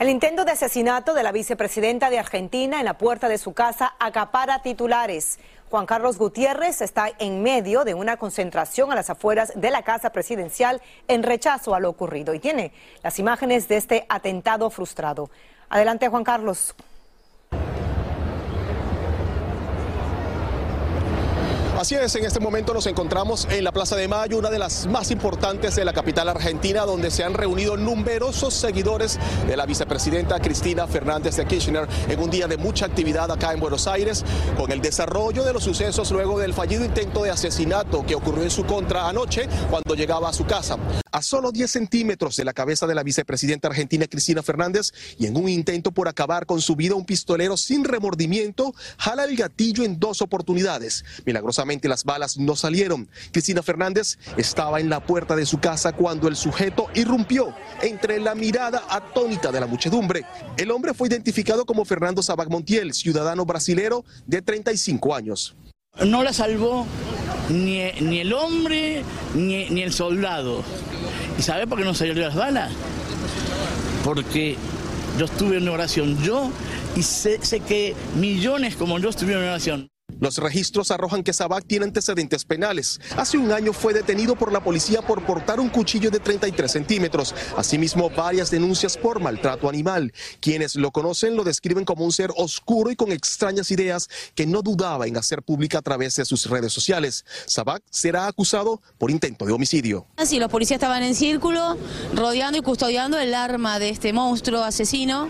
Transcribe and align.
El 0.00 0.08
intento 0.08 0.46
de 0.46 0.52
asesinato 0.52 1.12
de 1.12 1.22
la 1.22 1.30
vicepresidenta 1.30 2.08
de 2.08 2.18
Argentina 2.18 2.78
en 2.78 2.86
la 2.86 2.96
puerta 2.96 3.28
de 3.28 3.36
su 3.36 3.52
casa 3.52 3.96
acapara 3.98 4.62
titulares. 4.62 5.38
Juan 5.68 5.84
Carlos 5.84 6.16
Gutiérrez 6.16 6.80
está 6.80 7.10
en 7.18 7.42
medio 7.42 7.84
de 7.84 7.92
una 7.92 8.16
concentración 8.16 8.90
a 8.90 8.94
las 8.94 9.10
afueras 9.10 9.52
de 9.54 9.70
la 9.70 9.82
casa 9.82 10.08
presidencial 10.08 10.80
en 11.06 11.22
rechazo 11.22 11.74
a 11.74 11.80
lo 11.80 11.90
ocurrido 11.90 12.32
y 12.32 12.38
tiene 12.38 12.72
las 13.02 13.18
imágenes 13.18 13.68
de 13.68 13.76
este 13.76 14.06
atentado 14.08 14.70
frustrado. 14.70 15.28
Adelante, 15.68 16.08
Juan 16.08 16.24
Carlos. 16.24 16.74
Así 21.80 21.94
es, 21.94 22.14
en 22.14 22.26
este 22.26 22.40
momento 22.40 22.74
nos 22.74 22.86
encontramos 22.86 23.48
en 23.50 23.64
la 23.64 23.72
Plaza 23.72 23.96
de 23.96 24.06
Mayo, 24.06 24.36
una 24.36 24.50
de 24.50 24.58
las 24.58 24.86
más 24.86 25.10
importantes 25.10 25.76
de 25.76 25.86
la 25.86 25.94
capital 25.94 26.28
argentina, 26.28 26.82
donde 26.82 27.10
se 27.10 27.24
han 27.24 27.32
reunido 27.32 27.78
numerosos 27.78 28.52
seguidores 28.52 29.18
de 29.46 29.56
la 29.56 29.64
vicepresidenta 29.64 30.38
Cristina 30.40 30.86
Fernández 30.86 31.36
de 31.36 31.46
Kirchner 31.46 31.88
en 32.10 32.20
un 32.20 32.28
día 32.28 32.46
de 32.48 32.58
mucha 32.58 32.84
actividad 32.84 33.30
acá 33.30 33.54
en 33.54 33.60
Buenos 33.60 33.86
Aires, 33.86 34.26
con 34.58 34.70
el 34.72 34.82
desarrollo 34.82 35.42
de 35.42 35.54
los 35.54 35.64
sucesos 35.64 36.10
luego 36.10 36.38
del 36.38 36.52
fallido 36.52 36.84
intento 36.84 37.22
de 37.22 37.30
asesinato 37.30 38.04
que 38.04 38.14
ocurrió 38.14 38.42
en 38.42 38.50
su 38.50 38.66
contra 38.66 39.08
anoche 39.08 39.48
cuando 39.70 39.94
llegaba 39.94 40.28
a 40.28 40.34
su 40.34 40.44
casa. 40.44 40.76
A 41.12 41.22
solo 41.22 41.50
10 41.50 41.70
centímetros 41.70 42.36
de 42.36 42.44
la 42.44 42.52
cabeza 42.52 42.86
de 42.86 42.94
la 42.94 43.02
vicepresidenta 43.02 43.68
argentina 43.68 44.06
Cristina 44.06 44.42
Fernández 44.42 44.92
y 45.18 45.24
en 45.24 45.34
un 45.34 45.48
intento 45.48 45.92
por 45.92 46.08
acabar 46.08 46.44
con 46.44 46.60
su 46.60 46.76
vida, 46.76 46.94
un 46.94 47.06
pistolero 47.06 47.56
sin 47.56 47.84
remordimiento 47.84 48.74
jala 48.98 49.24
el 49.24 49.34
gatillo 49.34 49.82
en 49.82 49.98
dos 49.98 50.20
oportunidades. 50.20 51.06
Milagrosamente 51.24 51.69
las 51.84 52.04
balas 52.04 52.36
no 52.38 52.56
salieron. 52.56 53.08
Cristina 53.32 53.62
Fernández 53.62 54.18
estaba 54.36 54.80
en 54.80 54.90
la 54.90 55.00
puerta 55.00 55.36
de 55.36 55.46
su 55.46 55.60
casa 55.60 55.92
cuando 55.92 56.28
el 56.28 56.36
sujeto 56.36 56.88
irrumpió 56.94 57.54
entre 57.82 58.18
la 58.18 58.34
mirada 58.34 58.82
atónita 58.88 59.52
de 59.52 59.60
la 59.60 59.66
muchedumbre. 59.66 60.24
El 60.56 60.70
hombre 60.70 60.94
fue 60.94 61.08
identificado 61.08 61.64
como 61.64 61.84
Fernando 61.84 62.22
Sabac 62.22 62.48
Montiel, 62.48 62.92
ciudadano 62.92 63.44
brasilero 63.44 64.04
de 64.26 64.42
35 64.42 65.14
años. 65.14 65.56
No 66.04 66.22
la 66.22 66.32
salvó 66.32 66.86
ni, 67.48 67.90
ni 68.00 68.20
el 68.20 68.32
hombre 68.32 69.02
ni, 69.34 69.68
ni, 69.70 69.82
el 69.82 69.92
soldado. 69.92 70.62
¿Y 71.38 71.42
sabe 71.42 71.66
por 71.66 71.78
qué 71.78 71.84
no 71.84 71.94
salieron 71.94 72.22
las 72.22 72.34
balas? 72.34 72.72
Porque 74.04 74.56
yo 75.18 75.24
estuve 75.26 75.58
en 75.58 75.68
oración, 75.68 76.22
yo, 76.22 76.50
y 76.96 77.02
sé, 77.02 77.44
sé 77.44 77.60
que 77.60 77.94
millones 78.16 78.76
como 78.76 78.98
yo 78.98 79.10
estuvieron 79.10 79.42
en 79.42 79.50
oración. 79.50 79.88
Los 80.20 80.36
registros 80.36 80.90
arrojan 80.90 81.22
que 81.22 81.32
Sabac 81.32 81.64
tiene 81.66 81.86
antecedentes 81.86 82.44
penales. 82.44 83.00
Hace 83.16 83.38
un 83.38 83.50
año 83.52 83.72
fue 83.72 83.94
detenido 83.94 84.36
por 84.36 84.52
la 84.52 84.62
policía 84.62 85.00
por 85.00 85.24
portar 85.24 85.60
un 85.60 85.70
cuchillo 85.70 86.10
de 86.10 86.20
33 86.20 86.70
centímetros. 86.70 87.34
Asimismo, 87.56 88.10
varias 88.10 88.50
denuncias 88.50 88.98
por 88.98 89.20
maltrato 89.20 89.68
animal. 89.68 90.12
Quienes 90.40 90.76
lo 90.76 90.90
conocen 90.90 91.36
lo 91.36 91.42
describen 91.42 91.86
como 91.86 92.04
un 92.04 92.12
ser 92.12 92.30
oscuro 92.36 92.90
y 92.90 92.96
con 92.96 93.12
extrañas 93.12 93.70
ideas 93.70 94.08
que 94.34 94.46
no 94.46 94.60
dudaba 94.60 95.06
en 95.06 95.16
hacer 95.16 95.42
pública 95.42 95.78
a 95.78 95.82
través 95.82 96.16
de 96.16 96.26
sus 96.26 96.46
redes 96.50 96.72
sociales. 96.72 97.24
Sabac 97.46 97.82
será 97.90 98.26
acusado 98.26 98.82
por 98.98 99.10
intento 99.10 99.46
de 99.46 99.52
homicidio. 99.52 100.06
Así, 100.16 100.38
los 100.38 100.50
policías 100.50 100.76
estaban 100.76 101.02
en 101.02 101.14
círculo, 101.14 101.78
rodeando 102.14 102.58
y 102.58 102.62
custodiando 102.62 103.18
el 103.18 103.32
arma 103.32 103.78
de 103.78 103.88
este 103.88 104.12
monstruo 104.12 104.62
asesino. 104.62 105.28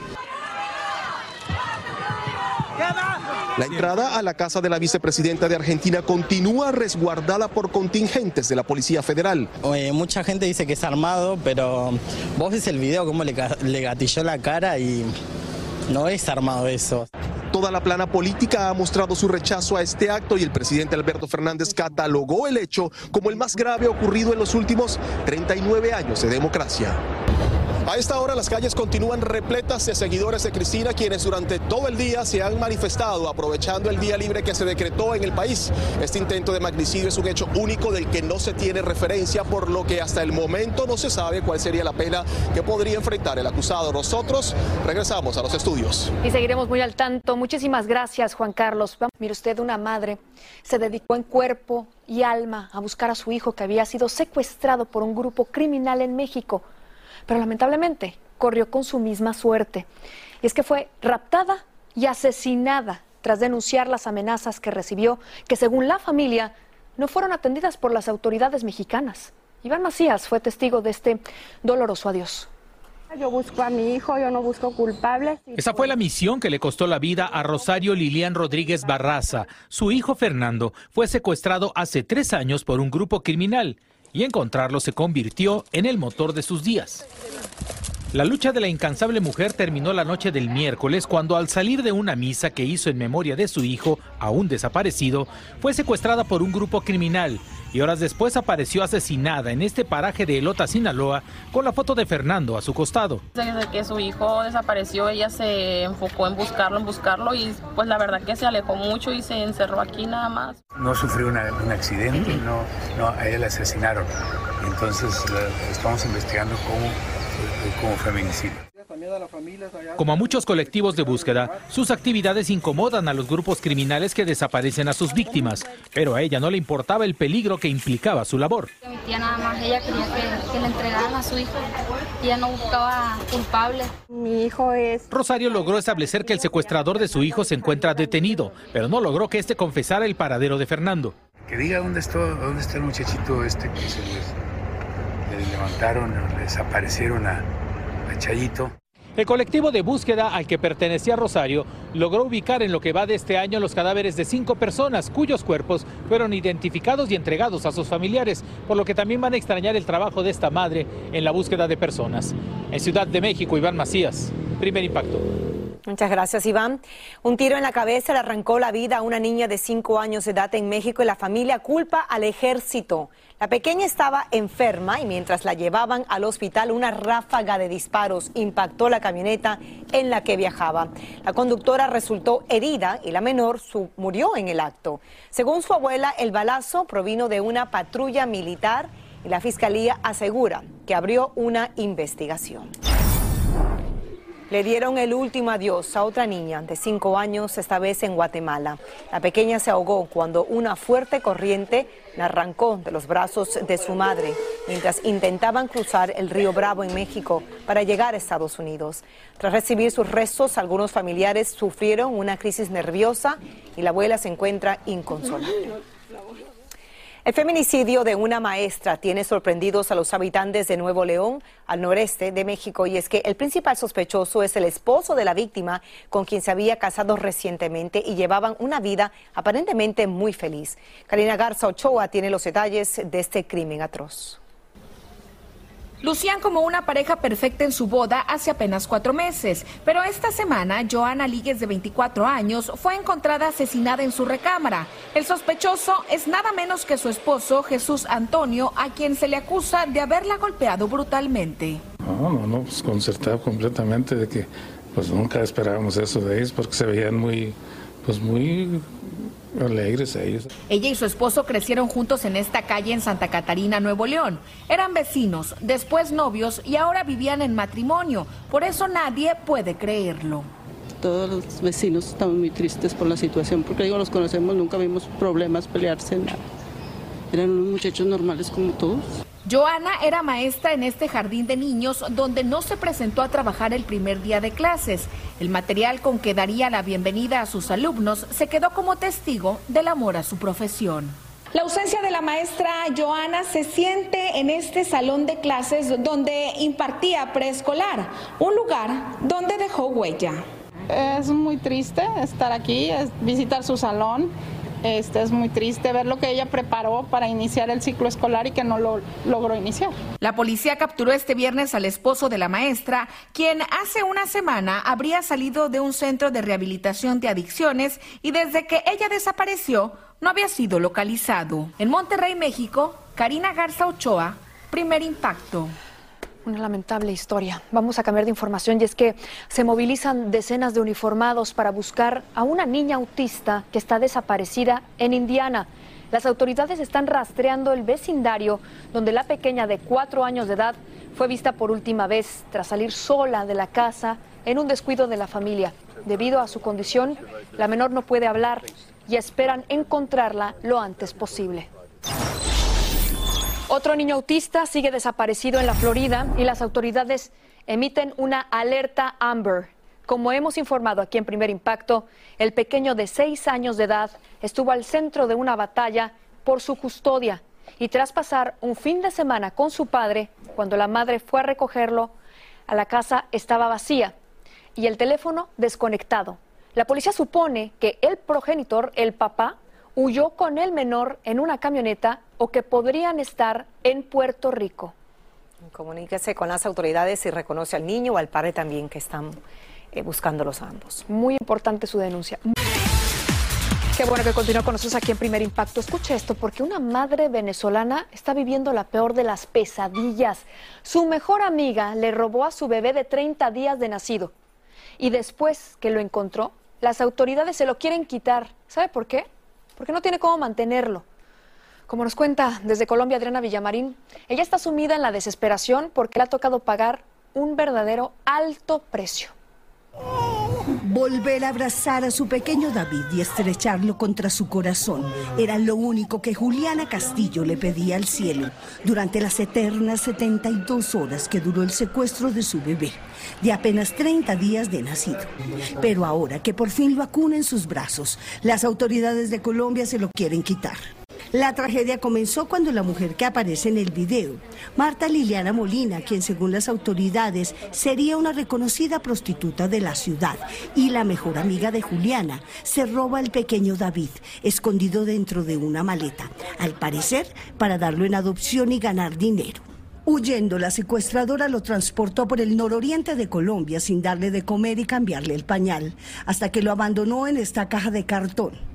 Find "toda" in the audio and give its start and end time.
17.52-17.70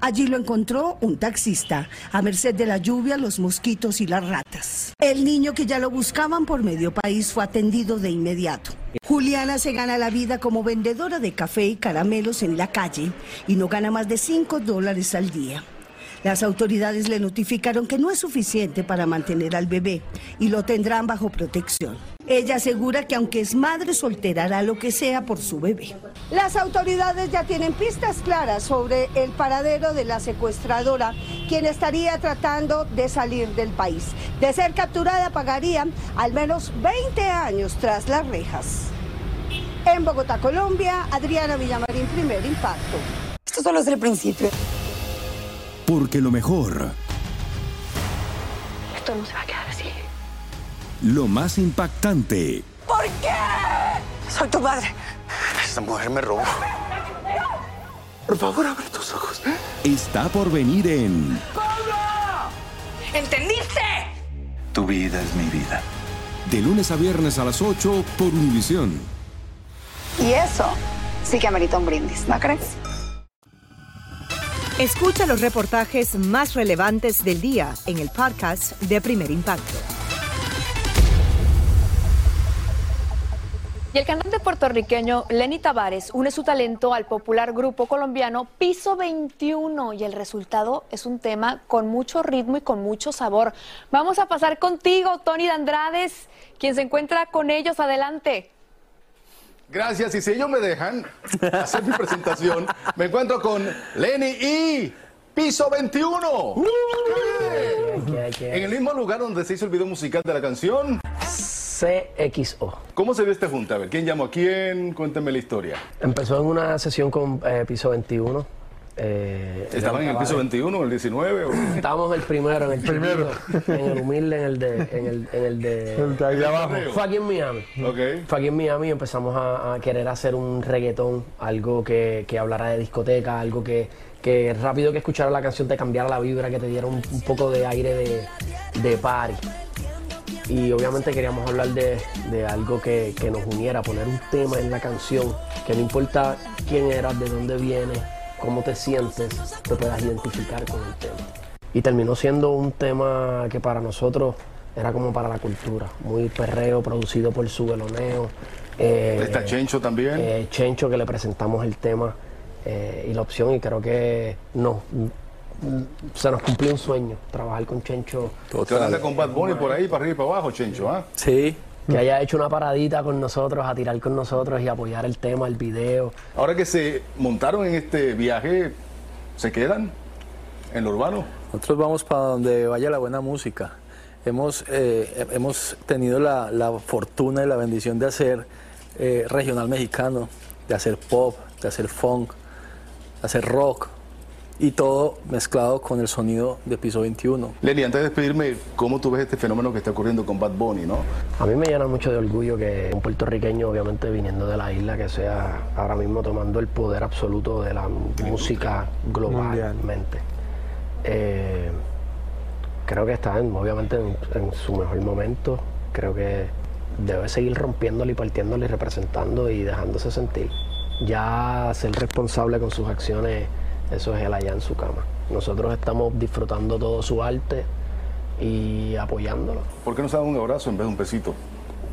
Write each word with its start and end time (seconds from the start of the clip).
Allí 0.00 0.26
lo 0.26 0.36
encontró 0.36 0.98
un 1.00 1.16
taxista, 1.16 1.88
a 2.12 2.22
merced 2.22 2.54
de 2.54 2.66
la 2.66 2.78
lluvia, 2.78 3.16
los 3.16 3.38
mosquitos 3.38 4.00
y 4.00 4.06
las 4.06 4.26
ratas. 4.26 4.94
El 5.00 5.24
niño 5.24 5.54
que 5.54 5.66
ya 5.66 5.78
lo 5.78 5.90
buscaban 5.90 6.46
por 6.46 6.62
medio 6.62 6.92
país 6.92 7.32
fue 7.32 7.44
atendido 7.44 7.98
de 7.98 8.10
inmediato. 8.10 8.72
Juliana 9.06 9.58
se 9.58 9.72
gana 9.72 9.98
la 9.98 10.10
vida 10.10 10.38
como 10.38 10.62
vendedora 10.62 11.18
de 11.18 11.32
café 11.32 11.66
y 11.66 11.76
caramelos 11.76 12.42
en 12.42 12.56
la 12.56 12.72
calle 12.72 13.12
y 13.46 13.56
no 13.56 13.68
gana 13.68 13.90
más 13.90 14.08
de 14.08 14.16
5 14.16 14.60
dólares 14.60 15.14
al 15.14 15.30
día. 15.30 15.62
Las 16.22 16.42
autoridades 16.42 17.08
le 17.08 17.20
notificaron 17.20 17.86
que 17.86 17.98
no 17.98 18.10
es 18.10 18.18
suficiente 18.18 18.82
para 18.82 19.04
mantener 19.04 19.54
al 19.54 19.66
bebé 19.66 20.00
y 20.38 20.48
lo 20.48 20.64
tendrán 20.64 21.06
bajo 21.06 21.28
protección. 21.28 21.98
Ella 22.26 22.56
asegura 22.56 23.06
que 23.06 23.14
aunque 23.16 23.40
es 23.40 23.54
madre 23.54 23.92
soltera 23.92 24.44
hará 24.44 24.62
lo 24.62 24.78
que 24.78 24.92
sea 24.92 25.26
por 25.26 25.38
su 25.38 25.60
bebé. 25.60 25.94
Las 26.30 26.56
autoridades 26.56 27.30
ya 27.30 27.44
tienen 27.44 27.74
pistas 27.74 28.18
claras 28.24 28.62
sobre 28.62 29.10
el 29.14 29.30
paradero 29.30 29.92
de 29.92 30.06
la 30.06 30.20
secuestradora, 30.20 31.12
quien 31.48 31.66
estaría 31.66 32.16
tratando 32.18 32.86
de 32.86 33.10
salir 33.10 33.48
del 33.48 33.68
país. 33.68 34.06
De 34.40 34.52
ser 34.54 34.72
capturada 34.72 35.30
pagaría 35.30 35.86
al 36.16 36.32
menos 36.32 36.72
20 36.82 37.22
años 37.28 37.76
tras 37.78 38.08
las 38.08 38.26
rejas. 38.26 38.84
En 39.84 40.02
Bogotá, 40.02 40.38
Colombia, 40.38 41.06
Adriana 41.10 41.56
Villamarín, 41.56 42.06
primer 42.06 42.44
impacto. 42.46 42.96
Esto 43.44 43.62
solo 43.62 43.80
es 43.80 43.86
el 43.86 43.98
principio. 43.98 44.48
Porque 45.86 46.22
lo 46.22 46.30
mejor, 46.30 46.92
Esto 48.96 49.14
no 49.14 49.26
se 49.26 49.34
va 49.34 49.42
a 49.42 49.46
quedar. 49.46 49.73
Lo 51.04 51.28
más 51.28 51.58
impactante, 51.58 52.62
¿Por 52.86 53.04
qué? 53.20 53.28
Soy 54.30 54.48
tu 54.48 54.58
madre. 54.60 54.86
Esta 55.62 55.80
mujer 55.80 56.08
me 56.08 56.20
robó. 56.20 56.42
Por 58.26 58.38
favor, 58.38 58.66
abre 58.66 58.84
tus 58.90 59.12
ojos. 59.12 59.42
está 59.84 60.28
por 60.30 60.50
venir 60.50 60.86
en 60.86 61.38
¿Entendiste? 63.12 63.80
Tu 64.72 64.86
vida 64.86 65.20
es 65.20 65.34
mi 65.34 65.44
vida. 65.50 65.82
De 66.50 66.60
lunes 66.62 66.90
a 66.90 66.96
viernes 66.96 67.38
a 67.38 67.44
las 67.44 67.60
8 67.60 68.04
por 68.16 68.28
Univisión. 68.28 68.98
Y 70.18 70.32
eso 70.32 70.66
sí 71.22 71.38
que 71.38 71.46
amerita 71.46 71.78
un 71.78 71.86
brindis, 71.86 72.26
¿no 72.28 72.40
crees? 72.40 72.60
Escucha 74.78 75.26
los 75.26 75.40
reportajes 75.40 76.14
más 76.16 76.54
relevantes 76.54 77.24
del 77.24 77.40
día 77.40 77.74
en 77.86 77.98
el 77.98 78.08
podcast 78.10 78.80
de 78.82 79.00
Primer 79.00 79.30
Impacto. 79.30 80.03
Y 83.94 83.98
el 83.98 84.06
cantante 84.06 84.40
puertorriqueño 84.40 85.24
Lenny 85.30 85.60
Tavares 85.60 86.10
une 86.12 86.32
su 86.32 86.42
talento 86.42 86.94
al 86.94 87.06
popular 87.06 87.52
grupo 87.52 87.86
colombiano 87.86 88.48
Piso 88.58 88.96
21 88.96 89.92
y 89.92 90.02
el 90.02 90.12
resultado 90.12 90.82
es 90.90 91.06
un 91.06 91.20
tema 91.20 91.62
con 91.68 91.86
mucho 91.86 92.20
ritmo 92.24 92.56
y 92.56 92.60
con 92.60 92.82
mucho 92.82 93.12
sabor. 93.12 93.52
Vamos 93.92 94.18
a 94.18 94.26
pasar 94.26 94.58
contigo, 94.58 95.18
Tony 95.18 95.46
Dandrades, 95.46 96.26
quien 96.58 96.74
se 96.74 96.82
encuentra 96.82 97.26
con 97.26 97.50
ellos. 97.50 97.78
Adelante. 97.78 98.50
Gracias. 99.68 100.12
Y 100.16 100.22
si 100.22 100.32
ellos 100.32 100.48
me 100.48 100.58
dejan 100.58 101.06
hacer 101.52 101.84
mi 101.84 101.96
presentación, 101.96 102.66
me 102.96 103.04
encuentro 103.04 103.40
con 103.40 103.64
Lenny 103.94 104.36
y 104.40 104.94
Piso 105.36 105.70
21. 105.70 106.64
En 108.40 108.64
el 108.64 108.70
mismo 108.72 108.92
lugar 108.92 109.20
donde 109.20 109.44
se 109.44 109.54
hizo 109.54 109.66
el 109.66 109.70
video 109.70 109.86
musical 109.86 110.22
de 110.24 110.34
la 110.34 110.40
canción. 110.40 111.00
CXO. 111.80 112.72
¿Cómo 112.94 113.14
se 113.14 113.22
dio 113.24 113.32
este 113.32 113.46
junta? 113.46 113.74
A 113.74 113.78
ver, 113.78 113.88
¿quién 113.88 114.04
llamó 114.06 114.24
a 114.24 114.30
quién? 114.30 114.92
Cuéntame 114.92 115.32
la 115.32 115.38
historia. 115.38 115.76
Empezó 116.00 116.40
en 116.40 116.46
una 116.46 116.78
sesión 116.78 117.10
con 117.10 117.40
eh, 117.44 117.64
Piso 117.66 117.90
21. 117.90 118.46
eh, 118.96 119.68
¿Estaban 119.72 120.02
en 120.02 120.10
el 120.10 120.16
piso 120.16 120.36
21 120.36 120.78
o 120.78 120.84
el 120.84 120.90
19? 120.90 121.44
o- 121.46 121.52
Estábamos 121.74 122.14
en 122.14 122.20
el 122.20 122.26
primero, 122.26 122.66
en 122.66 122.72
el 122.78 122.80
Primero. 122.80 123.30
chiquito, 123.46 123.72
en 123.72 123.80
el 123.90 124.00
humilde, 124.00 124.36
en 124.36 124.42
el 124.44 124.58
de, 124.58 124.76
en 124.92 125.06
el, 125.06 125.28
en 125.32 125.44
el 125.44 125.62
de, 125.62 125.94
El 125.96 126.16
de 126.16 126.24
ahí 126.26 126.44
abajo. 126.44 126.74
Fue 126.92 127.02
aquí 127.02 127.16
en 127.16 127.22
Miami. 127.24 127.60
Ok. 127.84 128.26
Fue 128.28 128.38
aquí 128.38 128.46
en 128.48 128.56
Miami 128.56 128.88
y 128.88 128.90
empezamos 128.92 129.34
a, 129.36 129.74
a 129.74 129.80
querer 129.80 130.06
hacer 130.06 130.34
un 130.36 130.62
reggaetón, 130.62 131.24
algo 131.40 131.82
que, 131.82 132.24
que 132.28 132.38
hablara 132.38 132.70
de 132.70 132.78
discoteca, 132.78 133.40
algo 133.40 133.64
que, 133.64 133.88
que 134.22 134.54
rápido 134.54 134.92
que 134.92 134.98
escuchara 134.98 135.28
la 135.30 135.42
canción 135.42 135.66
te 135.66 135.76
cambiara 135.76 136.08
la 136.08 136.20
vibra, 136.20 136.48
que 136.50 136.60
te 136.60 136.68
diera 136.68 136.86
un, 136.86 137.02
un 137.10 137.20
poco 137.22 137.50
de 137.50 137.66
aire 137.66 137.94
de, 137.94 138.24
de 138.80 138.96
party. 138.96 139.34
Y 140.48 140.72
obviamente 140.72 141.10
queríamos 141.12 141.48
hablar 141.48 141.68
de, 141.68 141.98
de 142.30 142.46
algo 142.46 142.80
que, 142.80 143.14
que 143.18 143.30
nos 143.30 143.44
uniera, 143.46 143.82
poner 143.82 144.06
un 144.06 144.20
tema 144.30 144.58
en 144.58 144.70
la 144.70 144.78
canción, 144.78 145.34
que 145.66 145.74
no 145.74 145.80
importa 145.80 146.36
quién 146.68 146.92
eras, 146.92 147.18
de 147.18 147.28
dónde 147.30 147.56
vienes, 147.56 147.98
cómo 148.38 148.62
te 148.62 148.74
sientes, 148.74 149.28
te 149.62 149.74
puedas 149.74 150.02
identificar 150.02 150.62
con 150.66 150.80
el 150.86 150.94
tema. 150.96 151.14
Y 151.72 151.80
terminó 151.80 152.14
siendo 152.14 152.50
un 152.52 152.72
tema 152.72 153.46
que 153.50 153.58
para 153.58 153.80
nosotros 153.80 154.34
era 154.76 154.92
como 154.92 155.12
para 155.12 155.28
la 155.28 155.38
cultura, 155.38 155.86
muy 156.00 156.28
perreo, 156.28 156.82
producido 156.82 157.32
por 157.32 157.48
su 157.48 157.66
veloneo. 157.66 158.28
eh, 158.78 159.20
Está 159.22 159.44
Chencho 159.44 159.80
también. 159.80 160.14
eh, 160.18 160.46
Chencho, 160.50 160.90
que 160.90 160.96
le 160.98 161.06
presentamos 161.06 161.64
el 161.64 161.76
tema 161.76 162.14
eh, 162.66 163.06
y 163.10 163.14
la 163.14 163.22
opción, 163.22 163.54
y 163.54 163.60
creo 163.60 163.80
que 163.80 164.36
no, 164.54 164.82
se 166.14 166.30
nos 166.30 166.42
cumplió 166.42 166.72
un 166.72 166.78
sueño, 166.78 167.16
trabajar 167.30 167.64
con 167.66 167.82
Chencho. 167.82 168.30
Anda 168.70 169.00
con 169.00 169.16
Bad 169.16 169.30
Bunny 169.30 169.54
por 169.54 169.72
ahí, 169.72 169.88
para 169.88 170.04
arriba 170.04 170.14
y 170.14 170.16
para 170.16 170.28
abajo, 170.30 170.50
Chencho, 170.50 170.88
¿ah? 170.88 171.04
Sí. 171.14 171.56
Que 171.88 171.98
haya 171.98 172.20
hecho 172.22 172.38
una 172.38 172.48
paradita 172.48 173.02
con 173.02 173.20
nosotros, 173.20 173.66
a 173.66 173.74
tirar 173.74 174.00
con 174.00 174.16
nosotros 174.16 174.60
y 174.62 174.68
apoyar 174.68 175.04
el 175.04 175.18
tema, 175.18 175.46
el 175.46 175.56
video. 175.56 176.12
Ahora 176.34 176.54
que 176.54 176.64
se 176.64 177.02
montaron 177.18 177.66
en 177.66 177.74
este 177.74 178.14
viaje, 178.14 178.72
¿se 179.36 179.52
quedan 179.52 179.90
en 180.72 180.84
lo 180.84 180.90
urbano? 180.90 181.24
Nosotros 181.52 181.78
vamos 181.78 182.04
para 182.04 182.22
donde 182.22 182.66
vaya 182.66 182.88
la 182.88 182.98
buena 182.98 183.20
música. 183.20 183.74
Hemos, 184.24 184.64
eh, 184.68 185.26
hemos 185.32 185.76
tenido 185.84 186.18
la, 186.18 186.50
la 186.50 186.72
fortuna 186.78 187.44
y 187.44 187.46
la 187.46 187.56
bendición 187.56 187.98
de 187.98 188.06
hacer 188.06 188.46
eh, 188.98 189.26
regional 189.28 189.68
mexicano, 189.68 190.30
de 190.66 190.74
hacer 190.74 190.96
pop, 190.96 191.36
de 191.60 191.68
hacer 191.68 191.88
funk, 191.88 192.32
de 192.32 193.26
hacer 193.26 193.44
rock 193.44 193.88
y 194.58 194.70
todo 194.70 195.18
mezclado 195.30 195.80
con 195.82 195.98
el 196.00 196.06
sonido 196.08 196.58
de 196.64 196.78
piso 196.78 197.00
21. 197.00 197.54
Lenny, 197.62 197.82
antes 197.82 198.00
de 198.00 198.08
despedirme, 198.08 198.54
¿cómo 198.76 199.00
tú 199.00 199.10
ves 199.10 199.22
este 199.22 199.36
fenómeno 199.36 199.72
que 199.72 199.78
está 199.78 199.90
ocurriendo 199.90 200.24
con 200.24 200.38
Bad 200.38 200.52
Bunny, 200.52 200.86
no? 200.86 200.98
A 201.40 201.46
mí 201.46 201.54
me 201.56 201.66
llena 201.66 201.86
mucho 201.88 202.10
de 202.12 202.18
orgullo 202.18 202.56
que 202.56 202.90
un 202.94 203.00
puertorriqueño, 203.00 203.68
obviamente 203.68 204.08
viniendo 204.10 204.46
de 204.46 204.56
la 204.56 204.72
isla, 204.72 204.96
que 204.96 205.08
sea 205.08 205.58
ahora 205.76 205.96
mismo 205.96 206.22
tomando 206.22 206.60
el 206.60 206.68
poder 206.68 207.02
absoluto 207.02 207.62
de 207.62 207.74
la 207.74 207.88
música 207.88 208.86
globalmente. 209.12 210.18
Eh, 211.02 211.70
creo 212.86 213.04
que 213.06 213.12
está 213.14 213.38
en- 213.38 213.54
obviamente 213.56 213.96
en, 213.96 214.16
en 214.34 214.52
su 214.52 214.74
mejor 214.76 215.00
momento. 215.02 215.58
Creo 215.92 216.14
que 216.14 216.46
debe 216.98 217.28
seguir 217.28 217.54
rompiéndole 217.54 218.12
y 218.12 218.14
partiéndole 218.14 218.66
y 218.66 218.68
representando 218.68 219.50
y 219.50 219.64
dejándose 219.64 220.10
sentir. 220.10 220.48
Ya 221.04 221.70
ser 221.74 221.90
responsable 221.92 222.58
con 222.60 222.70
sus 222.70 222.88
acciones, 222.88 223.46
eso 223.90 224.16
es 224.16 224.22
él 224.22 224.32
allá 224.34 224.52
en 224.52 224.60
su 224.60 224.74
cama. 224.74 225.04
Nosotros 225.30 225.72
estamos 225.72 226.18
disfrutando 226.18 226.78
todo 226.78 227.02
su 227.02 227.22
arte 227.22 227.64
y 228.40 228.96
apoyándolo. 228.96 229.60
¿Por 229.84 229.94
qué 229.94 230.02
no 230.02 230.08
se 230.08 230.16
dan 230.16 230.26
un 230.26 230.36
abrazo 230.36 230.70
en 230.70 230.76
vez 230.76 230.86
de 230.86 230.90
un 230.90 230.96
besito? 230.96 231.34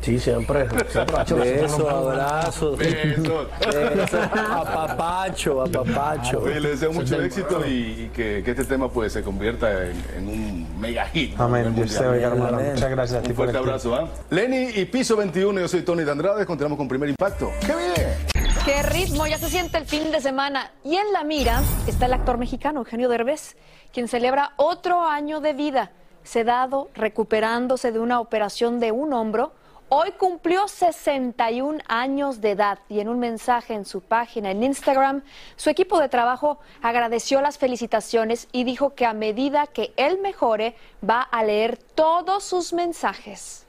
Sí, 0.02 0.18
siempre. 0.18 0.66
siempre 0.88 1.62
Besos, 1.62 1.88
abrazos. 1.88 2.76
Besos. 2.76 3.46
Besos. 3.60 4.20
Apapacho, 4.32 5.62
apapacho. 5.62 6.40
Oye, 6.40 6.60
le 6.60 6.70
deseo 6.70 6.92
mucho 6.92 7.22
éxito 7.22 7.64
y, 7.64 7.70
y 7.70 8.10
que, 8.12 8.42
que 8.44 8.50
este 8.50 8.64
tema 8.64 8.88
pues 8.88 9.12
se 9.12 9.22
convierta 9.22 9.86
en, 9.86 10.04
en 10.16 10.28
un 10.28 10.80
mega 10.80 11.06
hit. 11.06 11.38
Amén. 11.40 11.72
Dios 11.76 11.96
te 11.96 12.04
hermano. 12.04 12.58
Muchas 12.58 12.90
gracias 12.90 13.20
a 13.20 13.22
ti 13.22 13.30
Un 13.30 13.36
fuerte 13.36 13.56
el 13.56 13.62
abrazo, 13.62 13.94
¿ah? 13.94 14.08
Lenny 14.30 14.70
y 14.74 14.84
Piso 14.86 15.16
21, 15.16 15.60
yo 15.60 15.68
soy 15.68 15.82
Tony 15.82 16.02
de 16.02 16.10
Andrade, 16.10 16.44
continuamos 16.46 16.78
con 16.78 16.88
Primer 16.88 17.08
Impacto. 17.08 17.50
¡Qué 17.60 17.74
bien! 17.76 18.31
Qué 18.64 18.80
ritmo, 18.80 19.26
ya 19.26 19.38
se 19.38 19.50
siente 19.50 19.76
el 19.76 19.86
fin 19.86 20.12
de 20.12 20.20
semana. 20.20 20.70
Y 20.84 20.94
en 20.94 21.12
la 21.12 21.24
mira 21.24 21.60
está 21.88 22.06
el 22.06 22.12
actor 22.12 22.38
mexicano 22.38 22.78
Eugenio 22.78 23.08
Derbez, 23.08 23.56
quien 23.92 24.06
celebra 24.06 24.52
otro 24.56 25.00
año 25.00 25.40
de 25.40 25.52
vida. 25.52 25.90
Sedado, 26.22 26.88
recuperándose 26.94 27.90
de 27.90 27.98
una 27.98 28.20
operación 28.20 28.78
de 28.78 28.92
un 28.92 29.14
hombro, 29.14 29.52
hoy 29.88 30.12
cumplió 30.12 30.68
61 30.68 31.80
años 31.88 32.40
de 32.40 32.52
edad 32.52 32.78
y 32.88 33.00
en 33.00 33.08
un 33.08 33.18
mensaje 33.18 33.74
en 33.74 33.84
su 33.84 34.00
página 34.00 34.52
en 34.52 34.62
Instagram, 34.62 35.24
su 35.56 35.68
equipo 35.68 35.98
de 35.98 36.08
trabajo 36.08 36.60
agradeció 36.82 37.40
las 37.40 37.58
felicitaciones 37.58 38.46
y 38.52 38.62
dijo 38.62 38.94
que 38.94 39.06
a 39.06 39.12
medida 39.12 39.66
que 39.66 39.92
él 39.96 40.20
mejore, 40.22 40.76
va 41.02 41.20
a 41.20 41.42
leer 41.42 41.78
todos 41.78 42.44
sus 42.44 42.72
mensajes. 42.72 43.66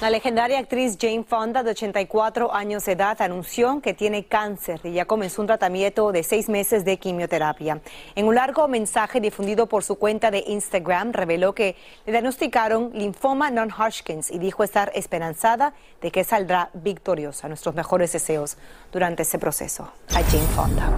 La 0.00 0.08
legendaria 0.08 0.58
actriz 0.58 0.96
Jane 0.98 1.24
Fonda, 1.24 1.62
de 1.62 1.72
84 1.72 2.54
años 2.54 2.86
de 2.86 2.92
edad, 2.92 3.20
anunció 3.20 3.82
que 3.82 3.92
tiene 3.92 4.24
cáncer 4.24 4.80
y 4.82 4.92
ya 4.92 5.04
comenzó 5.04 5.42
un 5.42 5.46
tratamiento 5.46 6.10
de 6.10 6.22
seis 6.22 6.48
meses 6.48 6.86
de 6.86 6.96
quimioterapia. 6.96 7.82
En 8.14 8.24
un 8.24 8.34
largo 8.34 8.66
mensaje 8.66 9.20
difundido 9.20 9.66
por 9.66 9.84
su 9.84 9.96
cuenta 9.96 10.30
de 10.30 10.42
Instagram, 10.46 11.12
reveló 11.12 11.54
que 11.54 11.76
le 12.06 12.12
diagnosticaron 12.12 12.92
linfoma 12.94 13.50
non-Hodgkins 13.50 14.30
y 14.30 14.38
dijo 14.38 14.64
estar 14.64 14.90
esperanzada 14.94 15.74
de 16.00 16.10
que 16.10 16.24
saldrá 16.24 16.70
victoriosa. 16.72 17.48
Nuestros 17.48 17.74
mejores 17.74 18.10
deseos 18.10 18.56
durante 18.90 19.24
ese 19.24 19.38
proceso 19.38 19.92
a 20.14 20.22
Jane 20.22 20.46
Fonda. 20.56 20.88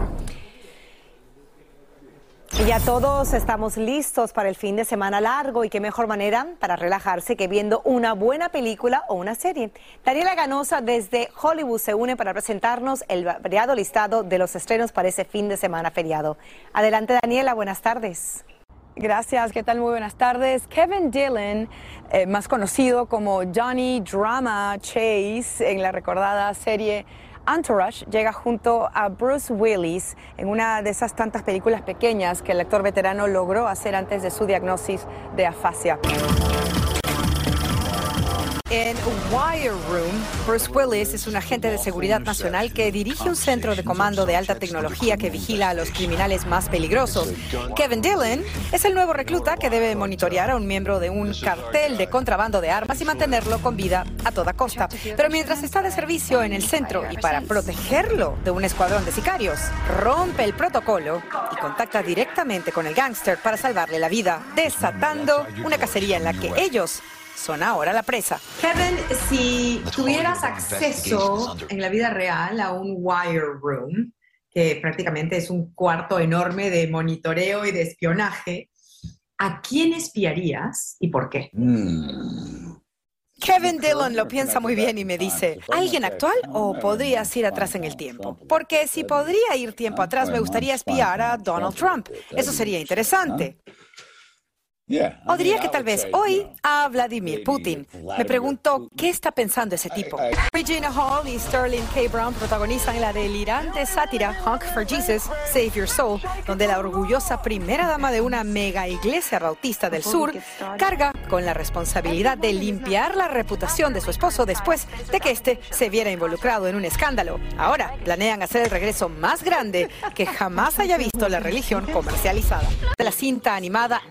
Y 2.61 2.66
ya 2.66 2.78
todos 2.80 3.32
estamos 3.32 3.78
listos 3.78 4.35
para 4.35 4.50
el 4.50 4.54
fin 4.54 4.76
de 4.76 4.85
semana 4.85 5.23
largo 5.23 5.64
y 5.64 5.71
qué 5.71 5.80
mejor 5.80 6.06
manera 6.06 6.49
para 6.61 6.76
relajarse 6.76 7.35
que 7.35 7.49
viendo 7.49 7.80
una 7.85 8.12
buena 8.12 8.50
película 8.50 9.04
o 9.09 9.14
una 9.14 9.35
serie. 9.35 9.73
Daniela 10.04 10.35
Ganosa 10.35 10.82
desde 10.82 11.30
Hollywood 11.40 11.78
se 11.78 11.94
une 11.94 12.14
para 12.14 12.32
presentarnos 12.35 13.04
el 13.09 13.25
variado 13.25 13.75
listado 13.75 14.23
de 14.23 14.38
los 14.38 14.54
estrenos 14.54 14.92
para 14.92 15.09
ese 15.09 15.25
fin 15.25 15.49
de 15.49 15.56
semana 15.56 15.90
feriado. 15.90 16.37
Adelante 16.75 17.18
Daniela, 17.23 17.54
buenas 17.54 17.80
tardes. 17.80 18.44
Gracias, 18.94 19.52
¿qué 19.52 19.62
tal? 19.62 19.80
Muy 19.80 19.90
buenas 19.90 20.16
tardes. 20.16 20.66
Kevin 20.66 21.11
Dillon, 21.11 21.71
eh, 22.11 22.26
más 22.26 22.47
conocido 22.47 23.06
como 23.06 23.40
Johnny 23.52 24.00
Drama 24.00 24.76
Chase 24.78 25.73
en 25.73 25.80
la 25.80 25.90
recordada 25.90 26.52
serie 26.52 27.06
Entourage, 27.47 28.05
llega 28.07 28.33
junto 28.33 28.89
a 28.95 29.09
Bruce 29.09 29.53
Willis 29.53 30.17
en 30.37 30.49
una 30.49 30.81
de 30.83 30.91
esas 30.91 31.15
tantas 31.15 31.43
películas 31.43 31.83
pequeñas 31.83 32.41
que 32.41 32.53
el 32.53 32.61
actor 32.61 32.83
veterano 32.83 33.27
logró 33.27 33.67
hacer 33.67 33.97
antes 33.97 34.23
de 34.23 34.31
su 34.31 34.47
diagnosis 34.47 35.07
de 35.35 35.47
afasia. 35.47 35.99
En 38.75 38.97
Wire 39.31 39.75
Room, 39.91 40.25
Bruce 40.47 40.71
Willis 40.71 41.12
es 41.12 41.26
un 41.26 41.37
agente 41.37 41.71
de 41.71 41.76
seguridad 41.76 42.21
nacional 42.21 42.73
que 42.73 42.91
dirige 42.91 43.29
un 43.29 43.37
centro 43.37 43.76
de 43.76 43.85
comando 43.85 44.25
de 44.25 44.35
alta 44.35 44.55
tecnología 44.55 45.19
que 45.19 45.29
vigila 45.29 45.69
a 45.69 45.75
los 45.75 45.91
criminales 45.91 46.47
más 46.47 46.71
peligrosos. 46.71 47.29
Kevin 47.76 48.00
Dillon 48.00 48.43
es 48.73 48.87
el 48.87 48.95
nuevo 48.95 49.12
recluta 49.12 49.59
que 49.59 49.69
debe 49.69 49.95
monitorear 49.95 50.50
a 50.50 50.57
un 50.57 50.67
miembro 50.67 51.00
de 51.00 51.11
un 51.11 51.35
cartel 51.35 51.99
de 51.99 52.09
contrabando 52.09 52.62
de 52.62 52.71
armas 52.71 52.99
y 53.02 53.05
mantenerlo 53.05 53.59
con 53.59 53.76
vida 53.76 54.07
a 54.25 54.33
toda 54.33 54.55
costa. 54.55 54.88
Pero 55.19 55.29
mientras 55.29 55.62
está 55.62 55.83
de 55.83 55.91
servicio 55.91 56.43
en 56.43 56.55
el 56.55 56.62
centro 56.62 57.05
y 57.11 57.19
para 57.19 57.43
protegerlo 57.43 58.38
de 58.43 58.52
un 58.52 58.64
escuadrón 58.64 59.05
de 59.05 59.12
sicarios, 59.12 59.61
rompe 60.00 60.45
el 60.45 60.55
protocolo 60.55 61.23
y 61.52 61.57
contacta 61.57 62.02
directamente 62.02 62.73
con 62.73 62.87
el 62.87 62.95
gángster 62.95 63.37
para 63.37 63.59
salvarle 63.59 63.99
la 63.99 64.09
vida, 64.09 64.43
desatando 64.57 65.47
una 65.62 65.76
cacería 65.76 66.17
en 66.17 66.25
la 66.25 66.33
que 66.33 66.55
ellos 66.57 67.02
son 67.35 67.62
ahora 67.62 67.93
la 67.93 68.03
presa. 68.03 68.41
Kevin, 68.61 68.99
si 69.29 69.83
tuvieras 69.95 70.43
acceso 70.45 71.57
en 71.69 71.81
la 71.81 71.89
vida 71.89 72.11
real 72.11 72.61
a 72.61 72.73
un 72.73 72.95
wire 72.99 73.55
room, 73.61 74.12
que 74.51 74.79
prácticamente 74.81 75.37
es 75.37 75.51
un 75.51 75.75
cuarto 75.75 76.19
enorme 76.19 76.71
de 76.71 76.87
monitoreo 76.89 77.65
y 77.65 77.73
de 77.73 77.83
espionaje, 77.83 78.71
¿a 79.39 79.61
quién 79.61 79.95
espiarías 79.95 80.97
y 81.01 81.09
por 81.09 81.31
qué? 81.31 81.51
Kevin 83.41 83.79
Dillon 83.79 84.15
lo 84.15 84.29
piensa 84.29 84.61
muy 84.61 84.77
bien 84.77 84.99
y 84.99 85.05
me 85.05 85.19
dice, 85.19 85.59
¿alguien 85.73 86.05
actual 86.05 86.37
o 86.53 86.79
podrías 86.79 87.37
ir 87.37 87.45
atrás 87.45 87.75
en 87.75 87.83
el 87.83 87.97
tiempo? 87.97 88.39
Porque 88.49 88.87
si 88.87 89.03
podría 89.03 89.57
ir 89.57 89.73
tiempo 89.73 90.01
atrás, 90.01 90.31
me 90.31 90.39
gustaría 90.39 90.75
espiar 90.75 91.21
a 91.21 91.37
Donald 91.39 91.75
Trump. 91.75 92.09
Eso 92.31 92.53
sería 92.53 92.79
interesante. 92.79 93.59
O 95.26 95.37
diría 95.37 95.59
que 95.59 95.69
tal 95.69 95.85
vez 95.85 96.07
hoy 96.13 96.47
a 96.63 96.89
Vladimir 96.89 97.45
Putin. 97.45 97.87
Me 98.19 98.25
pregunto, 98.25 98.89
¿qué 98.97 99.09
está 99.09 99.33
pensando 99.33 99.75
ese 99.75 99.91
tipo? 99.91 100.19
Regina 100.52 100.91
Hall 100.91 101.26
y 101.28 101.39
Sterling 101.39 101.85
K. 101.95 102.00
Brown 102.11 102.35
protagonizan 102.35 103.00
la 103.00 103.13
delirante 103.13 103.87
sátira 103.87 104.37
Honk 104.45 104.65
for 104.75 104.87
Jesus, 104.87 105.25
Save 105.47 105.71
Your 105.71 105.89
Soul, 105.89 106.21
donde 106.47 106.67
la 106.67 106.78
orgullosa 106.78 107.43
primera 107.43 107.87
dama 107.87 108.13
de 108.13 108.21
una 108.21 108.45
mega 108.45 108.89
iglesia 108.89 109.39
bautista 109.39 109.89
del 109.89 110.02
sur 110.02 110.33
carga 110.78 111.13
con 111.28 111.45
la 111.45 111.55
responsabilidad 111.55 112.37
de 112.37 112.52
limpiar 112.52 113.17
la 113.17 113.28
reputación 113.28 113.93
de 113.93 114.00
su 114.00 114.11
esposo 114.11 114.47
después 114.47 114.87
de 115.11 115.21
que 115.21 115.31
éste 115.31 115.61
se 115.71 115.89
viera 115.91 116.11
involucrado 116.11 116.69
en 116.69 116.76
un 116.76 116.85
escándalo. 116.85 117.41
Ahora 117.59 117.95
planean 118.05 118.43
hacer 118.43 118.63
el 118.63 118.71
regreso 118.71 119.09
más 119.09 119.43
grande 119.43 119.89
que 120.15 120.26
jamás 120.26 120.78
haya 120.78 120.97
visto 120.97 121.28
la 121.28 121.41
religión 121.41 121.87
comercializada. 121.93 122.69
De 122.97 123.05
la 123.05 123.13
cinta 123.13 123.57
animada 123.57 124.02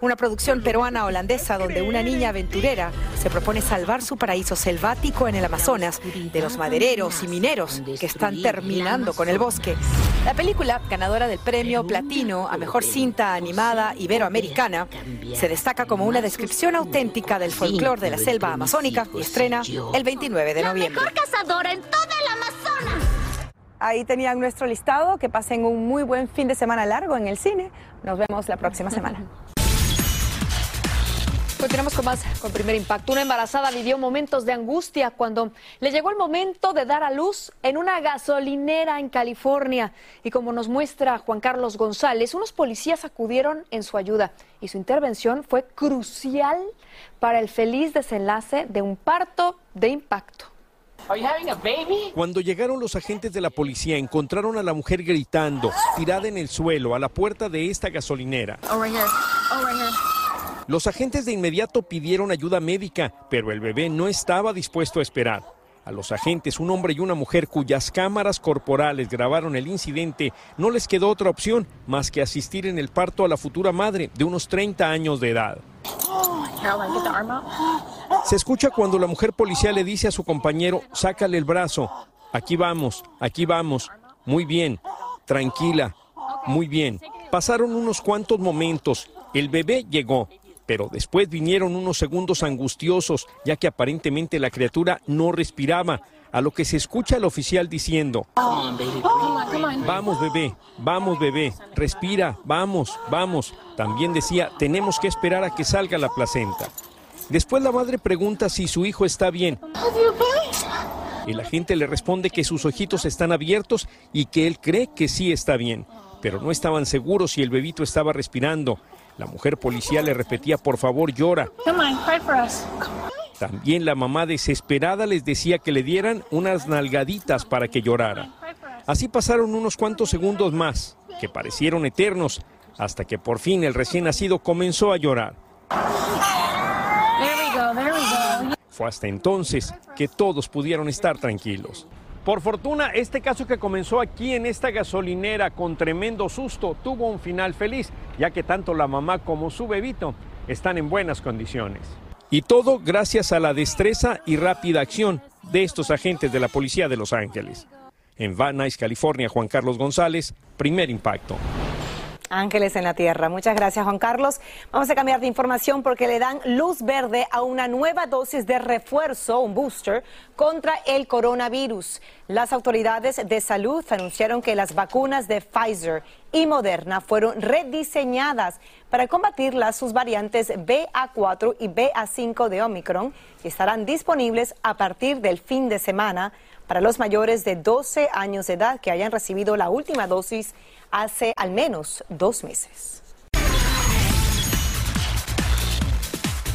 Una 0.00 0.16
producción 0.16 0.62
peruana-holandesa 0.62 1.58
donde 1.58 1.82
una 1.82 2.02
niña 2.02 2.30
aventurera 2.30 2.92
se 3.20 3.30
propone 3.30 3.60
salvar 3.60 4.02
su 4.02 4.16
paraíso 4.16 4.56
selvático 4.56 5.28
en 5.28 5.34
el 5.34 5.44
Amazonas 5.44 6.00
de 6.02 6.40
los 6.40 6.58
madereros 6.58 7.22
y 7.22 7.28
mineros 7.28 7.82
que 7.98 8.06
están 8.06 8.40
terminando 8.42 9.12
con 9.12 9.28
el 9.28 9.38
bosque. 9.38 9.76
La 10.24 10.34
película, 10.34 10.80
ganadora 10.88 11.28
del 11.28 11.38
premio 11.38 11.86
Platino 11.86 12.48
a 12.48 12.56
Mejor 12.56 12.84
Cinta 12.84 13.34
Animada 13.34 13.94
Iberoamericana, 13.96 14.86
se 15.34 15.48
destaca 15.48 15.86
como 15.86 16.06
una 16.06 16.20
descripción 16.20 16.76
auténtica 16.76 17.38
del 17.38 17.52
folclore 17.52 18.00
de 18.00 18.10
la 18.10 18.18
selva 18.18 18.52
amazónica 18.52 19.06
y 19.14 19.20
estrena 19.20 19.62
el 19.94 20.04
29 20.04 20.54
de 20.54 20.62
noviembre. 20.62 21.02
cazadora 21.14 21.72
en 21.72 21.80
toda 21.80 22.04
el 22.04 22.28
Amazonas. 22.28 23.20
Ahí 23.80 24.04
tenían 24.04 24.38
nuestro 24.38 24.66
listado. 24.66 25.16
Que 25.18 25.28
pasen 25.28 25.64
un 25.64 25.88
muy 25.88 26.02
buen 26.02 26.28
fin 26.28 26.46
de 26.46 26.54
semana 26.54 26.86
largo 26.86 27.16
en 27.16 27.26
el 27.26 27.36
cine. 27.36 27.70
Nos 28.04 28.18
vemos 28.18 28.48
la 28.48 28.56
próxima 28.56 28.90
semana. 28.90 29.24
Continuamos 31.60 31.94
con 31.94 32.06
más, 32.06 32.24
con 32.40 32.52
primer 32.52 32.74
impacto. 32.74 33.12
Una 33.12 33.20
embarazada 33.20 33.70
vivió 33.70 33.98
momentos 33.98 34.46
de 34.46 34.52
angustia 34.52 35.10
cuando 35.10 35.52
le 35.80 35.90
llegó 35.90 36.08
el 36.08 36.16
momento 36.16 36.72
de 36.72 36.86
dar 36.86 37.02
a 37.02 37.10
luz 37.10 37.52
en 37.62 37.76
una 37.76 38.00
gasolinera 38.00 38.98
en 38.98 39.10
California. 39.10 39.92
Y 40.24 40.30
como 40.30 40.52
nos 40.52 40.68
muestra 40.68 41.18
Juan 41.18 41.40
Carlos 41.40 41.76
González, 41.76 42.32
unos 42.32 42.52
policías 42.52 43.04
acudieron 43.04 43.66
en 43.70 43.82
su 43.82 43.98
ayuda 43.98 44.32
y 44.62 44.68
su 44.68 44.78
intervención 44.78 45.44
fue 45.44 45.64
crucial 45.64 46.58
para 47.18 47.40
el 47.40 47.48
feliz 47.50 47.92
desenlace 47.92 48.64
de 48.66 48.80
un 48.80 48.96
parto 48.96 49.58
de 49.74 49.88
impacto. 49.88 50.46
Cuando 52.14 52.40
llegaron 52.40 52.80
los 52.80 52.94
agentes 52.96 53.32
de 53.32 53.40
la 53.40 53.50
policía 53.50 53.96
encontraron 53.96 54.56
a 54.56 54.62
la 54.62 54.72
mujer 54.72 55.02
gritando, 55.02 55.72
tirada 55.96 56.28
en 56.28 56.38
el 56.38 56.48
suelo, 56.48 56.94
a 56.94 56.98
la 56.98 57.08
puerta 57.08 57.48
de 57.48 57.68
esta 57.68 57.90
gasolinera. 57.90 58.58
Los 60.70 60.86
agentes 60.86 61.24
de 61.24 61.32
inmediato 61.32 61.82
pidieron 61.82 62.30
ayuda 62.30 62.60
médica, 62.60 63.12
pero 63.28 63.50
el 63.50 63.58
bebé 63.58 63.88
no 63.88 64.06
estaba 64.06 64.52
dispuesto 64.52 65.00
a 65.00 65.02
esperar. 65.02 65.42
A 65.84 65.90
los 65.90 66.12
agentes, 66.12 66.60
un 66.60 66.70
hombre 66.70 66.92
y 66.92 67.00
una 67.00 67.14
mujer 67.14 67.48
cuyas 67.48 67.90
cámaras 67.90 68.38
corporales 68.38 69.08
grabaron 69.08 69.56
el 69.56 69.66
incidente, 69.66 70.32
no 70.58 70.70
les 70.70 70.86
quedó 70.86 71.08
otra 71.08 71.28
opción 71.28 71.66
más 71.88 72.12
que 72.12 72.22
asistir 72.22 72.68
en 72.68 72.78
el 72.78 72.86
parto 72.86 73.24
a 73.24 73.28
la 73.28 73.36
futura 73.36 73.72
madre 73.72 74.12
de 74.14 74.22
unos 74.22 74.46
30 74.46 74.88
años 74.88 75.18
de 75.18 75.30
edad. 75.30 75.58
Se 78.24 78.36
escucha 78.36 78.70
cuando 78.70 78.96
la 79.00 79.08
mujer 79.08 79.32
policía 79.32 79.72
le 79.72 79.82
dice 79.82 80.06
a 80.06 80.12
su 80.12 80.22
compañero, 80.22 80.82
sácale 80.92 81.36
el 81.36 81.44
brazo, 81.44 81.90
aquí 82.32 82.54
vamos, 82.54 83.02
aquí 83.18 83.44
vamos, 83.44 83.90
muy 84.24 84.44
bien, 84.44 84.78
tranquila, 85.24 85.96
muy 86.46 86.68
bien. 86.68 87.00
Pasaron 87.32 87.74
unos 87.74 88.00
cuantos 88.00 88.38
momentos, 88.38 89.10
el 89.34 89.48
bebé 89.48 89.84
llegó, 89.90 90.28
pero 90.70 90.88
después 90.88 91.28
vinieron 91.28 91.74
unos 91.74 91.98
segundos 91.98 92.44
angustiosos, 92.44 93.26
ya 93.44 93.56
que 93.56 93.66
aparentemente 93.66 94.38
la 94.38 94.50
criatura 94.50 95.00
no 95.08 95.32
respiraba, 95.32 96.02
a 96.30 96.40
lo 96.40 96.52
que 96.52 96.64
se 96.64 96.76
escucha 96.76 97.16
al 97.16 97.24
oficial 97.24 97.68
diciendo, 97.68 98.28
vamos 98.36 98.78
bebé, 100.20 100.54
vamos 100.78 101.18
bebé, 101.18 101.52
respira, 101.74 102.38
vamos, 102.44 102.96
vamos. 103.10 103.52
También 103.76 104.12
decía, 104.12 104.52
tenemos 104.60 105.00
que 105.00 105.08
esperar 105.08 105.42
a 105.42 105.52
que 105.56 105.64
salga 105.64 105.98
la 105.98 106.08
placenta. 106.08 106.68
Después 107.30 107.64
la 107.64 107.72
madre 107.72 107.98
pregunta 107.98 108.48
si 108.48 108.68
su 108.68 108.86
hijo 108.86 109.04
está 109.04 109.32
bien. 109.32 109.58
El 111.26 111.40
agente 111.40 111.74
le 111.74 111.88
responde 111.88 112.30
que 112.30 112.44
sus 112.44 112.64
ojitos 112.64 113.06
están 113.06 113.32
abiertos 113.32 113.88
y 114.12 114.26
que 114.26 114.46
él 114.46 114.60
cree 114.60 114.88
que 114.94 115.08
sí 115.08 115.32
está 115.32 115.56
bien, 115.56 115.84
pero 116.22 116.40
no 116.40 116.52
estaban 116.52 116.86
seguros 116.86 117.32
si 117.32 117.42
el 117.42 117.50
bebito 117.50 117.82
estaba 117.82 118.12
respirando. 118.12 118.78
La 119.20 119.26
mujer 119.26 119.58
policía 119.58 120.00
le 120.00 120.14
repetía, 120.14 120.56
por 120.56 120.78
favor, 120.78 121.12
llora. 121.12 121.52
También 123.38 123.84
la 123.84 123.94
mamá 123.94 124.24
desesperada 124.24 125.04
les 125.04 125.26
decía 125.26 125.58
que 125.58 125.72
le 125.72 125.82
dieran 125.82 126.24
unas 126.30 126.66
nalgaditas 126.68 127.44
para 127.44 127.68
que 127.68 127.82
llorara. 127.82 128.30
Así 128.86 129.08
pasaron 129.08 129.54
unos 129.54 129.76
cuantos 129.76 130.08
segundos 130.08 130.54
más, 130.54 130.96
que 131.20 131.28
parecieron 131.28 131.84
eternos, 131.84 132.40
hasta 132.78 133.04
que 133.04 133.18
por 133.18 133.40
fin 133.40 133.62
el 133.62 133.74
recién 133.74 134.04
nacido 134.04 134.38
comenzó 134.38 134.90
a 134.90 134.96
llorar. 134.96 135.34
Fue 138.70 138.88
hasta 138.88 139.06
entonces 139.06 139.74
que 139.96 140.08
todos 140.08 140.48
pudieron 140.48 140.88
estar 140.88 141.18
tranquilos. 141.18 141.86
Por 142.24 142.42
fortuna, 142.42 142.88
este 142.88 143.22
caso 143.22 143.46
que 143.46 143.58
comenzó 143.58 144.00
aquí 144.00 144.34
en 144.34 144.44
esta 144.44 144.70
gasolinera 144.70 145.50
con 145.50 145.76
tremendo 145.76 146.28
susto 146.28 146.76
tuvo 146.84 147.08
un 147.08 147.18
final 147.18 147.54
feliz, 147.54 147.90
ya 148.18 148.30
que 148.30 148.42
tanto 148.42 148.74
la 148.74 148.86
mamá 148.86 149.20
como 149.20 149.50
su 149.50 149.66
bebito 149.66 150.14
están 150.46 150.76
en 150.76 150.90
buenas 150.90 151.22
condiciones. 151.22 151.80
Y 152.28 152.42
todo 152.42 152.78
gracias 152.78 153.32
a 153.32 153.40
la 153.40 153.54
destreza 153.54 154.20
y 154.26 154.36
rápida 154.36 154.80
acción 154.80 155.22
de 155.50 155.64
estos 155.64 155.90
agentes 155.90 156.30
de 156.30 156.40
la 156.40 156.48
Policía 156.48 156.88
de 156.88 156.96
Los 156.96 157.12
Ángeles. 157.12 157.66
En 158.18 158.36
Van 158.36 158.56
Nuys, 158.56 158.76
California, 158.76 159.28
Juan 159.28 159.48
Carlos 159.48 159.78
González, 159.78 160.34
primer 160.58 160.90
impacto. 160.90 161.36
Ángeles 162.30 162.76
en 162.76 162.84
la 162.84 162.94
Tierra. 162.94 163.28
Muchas 163.28 163.56
gracias, 163.56 163.84
Juan 163.84 163.98
Carlos. 163.98 164.40
Vamos 164.70 164.88
a 164.88 164.94
cambiar 164.94 165.18
de 165.18 165.26
información 165.26 165.82
porque 165.82 166.06
le 166.06 166.20
dan 166.20 166.40
luz 166.44 166.80
verde 166.80 167.26
a 167.32 167.42
una 167.42 167.66
nueva 167.66 168.06
dosis 168.06 168.46
de 168.46 168.60
refuerzo, 168.60 169.40
un 169.40 169.52
booster, 169.52 170.04
contra 170.36 170.74
el 170.86 171.08
coronavirus. 171.08 172.00
Las 172.28 172.52
autoridades 172.52 173.20
de 173.26 173.40
salud 173.40 173.84
anunciaron 173.90 174.42
que 174.42 174.54
las 174.54 174.76
vacunas 174.76 175.26
de 175.26 175.40
Pfizer 175.40 176.04
y 176.30 176.46
Moderna 176.46 177.00
fueron 177.00 177.42
rediseñadas 177.42 178.60
para 178.90 179.08
combatir 179.08 179.52
las 179.52 179.74
sus 179.74 179.92
variantes 179.92 180.50
BA4 180.50 181.56
y 181.58 181.66
BA5 181.66 182.48
de 182.48 182.62
Omicron 182.62 183.12
y 183.42 183.48
estarán 183.48 183.84
disponibles 183.84 184.54
a 184.62 184.76
partir 184.76 185.20
del 185.20 185.38
fin 185.38 185.68
de 185.68 185.80
semana 185.80 186.32
para 186.68 186.80
los 186.80 187.00
mayores 187.00 187.44
de 187.44 187.56
12 187.56 188.08
años 188.12 188.46
de 188.46 188.52
edad 188.52 188.80
que 188.80 188.92
hayan 188.92 189.10
recibido 189.10 189.56
la 189.56 189.70
última 189.70 190.06
dosis 190.06 190.54
hace 190.90 191.32
al 191.36 191.50
menos 191.50 192.04
dos 192.08 192.44
meses. 192.44 193.00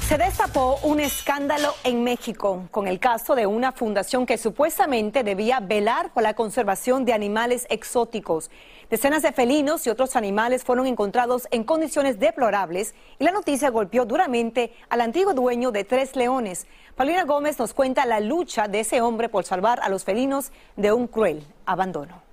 Se 0.08 0.20
destapó 0.20 0.78
un 0.84 1.00
escándalo 1.00 1.74
en 1.84 2.04
México 2.04 2.68
con 2.70 2.88
el 2.88 3.00
caso 3.00 3.34
de 3.34 3.48
una 3.48 3.72
fundación 3.72 4.28
que 4.28 4.38
supuestamente 4.38 5.24
debía 5.24 5.60
velar 5.60 6.14
por 6.14 6.22
la 6.22 6.36
conservación 6.36 7.06
de 7.06 7.14
animales 7.14 7.66
exóticos. 7.72 8.52
Decenas 8.92 9.24
de 9.24 9.32
felinos 9.32 9.88
y 9.88 9.90
otros 9.90 10.16
animales 10.16 10.64
fueron 10.64 10.86
encontrados 10.86 11.48
en 11.50 11.64
condiciones 11.64 12.20
deplorables 12.20 12.94
y 13.18 13.24
la 13.24 13.32
noticia 13.32 13.72
golpeó 13.72 14.06
duramente 14.06 14.72
al 14.90 15.02
antiguo 15.02 15.34
dueño 15.34 15.72
de 15.72 15.86
tres 15.86 16.16
leones. 16.16 16.68
Paulina 16.96 17.24
Gómez 17.24 17.58
nos 17.58 17.74
cuenta 17.74 18.06
la 18.06 18.20
lucha 18.20 18.68
de 18.68 18.82
ese 18.82 19.02
hombre 19.02 19.28
por 19.28 19.44
salvar 19.44 19.80
a 19.82 19.90
los 19.90 20.04
felinos 20.04 20.52
de 20.76 20.94
un 20.94 21.08
cruel 21.08 21.44
abandono. 21.66 22.25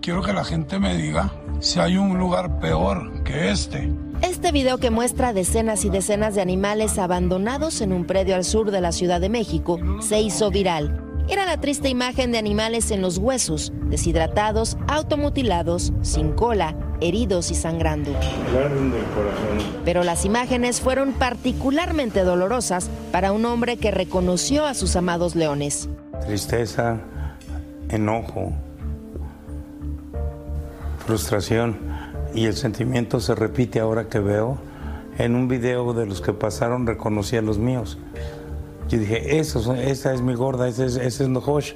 Quiero 0.00 0.22
que 0.22 0.32
la 0.32 0.44
gente 0.44 0.78
me 0.78 0.96
diga 0.96 1.30
si 1.60 1.80
hay 1.80 1.96
un 1.96 2.18
lugar 2.18 2.60
peor 2.60 3.22
que 3.24 3.50
este. 3.50 3.90
Este 4.22 4.52
video 4.52 4.78
que 4.78 4.90
muestra 4.90 5.32
decenas 5.32 5.84
y 5.84 5.90
decenas 5.90 6.34
de 6.34 6.40
animales 6.40 6.98
abandonados 6.98 7.80
en 7.80 7.92
un 7.92 8.04
predio 8.04 8.34
al 8.34 8.44
sur 8.44 8.70
de 8.70 8.80
la 8.80 8.92
Ciudad 8.92 9.20
de 9.20 9.28
México 9.28 9.78
se 10.00 10.20
hizo 10.20 10.50
viral. 10.50 11.04
Era 11.28 11.44
la 11.44 11.60
triste 11.60 11.88
imagen 11.88 12.32
de 12.32 12.38
animales 12.38 12.90
en 12.90 13.02
los 13.02 13.18
huesos, 13.18 13.72
deshidratados, 13.84 14.78
automutilados, 14.88 15.92
sin 16.00 16.32
cola, 16.32 16.74
heridos 17.00 17.50
y 17.50 17.54
sangrando. 17.54 18.12
Pero 19.84 20.04
las 20.04 20.24
imágenes 20.24 20.80
fueron 20.80 21.12
particularmente 21.12 22.24
dolorosas 22.24 22.88
para 23.12 23.32
un 23.32 23.44
hombre 23.44 23.76
que 23.76 23.90
reconoció 23.90 24.64
a 24.64 24.72
sus 24.72 24.96
amados 24.96 25.34
leones. 25.34 25.88
Tristeza, 26.26 26.98
enojo, 27.90 28.52
frustración 31.08 31.78
y 32.34 32.44
el 32.44 32.54
sentimiento 32.54 33.18
se 33.18 33.34
repite 33.34 33.80
ahora 33.80 34.10
que 34.10 34.18
veo. 34.18 34.58
En 35.16 35.36
un 35.36 35.48
video 35.48 35.94
de 35.94 36.04
los 36.04 36.20
que 36.20 36.34
pasaron 36.34 36.86
reconocí 36.86 37.34
a 37.38 37.40
los 37.40 37.56
míos. 37.56 37.96
Yo 38.90 38.98
dije, 38.98 39.38
Eso, 39.38 39.74
esa 39.74 40.12
es 40.12 40.20
mi 40.20 40.34
gorda, 40.34 40.68
ese 40.68 40.84
es, 40.84 40.96
ese 40.96 41.22
es 41.22 41.28
Nohosh. 41.30 41.72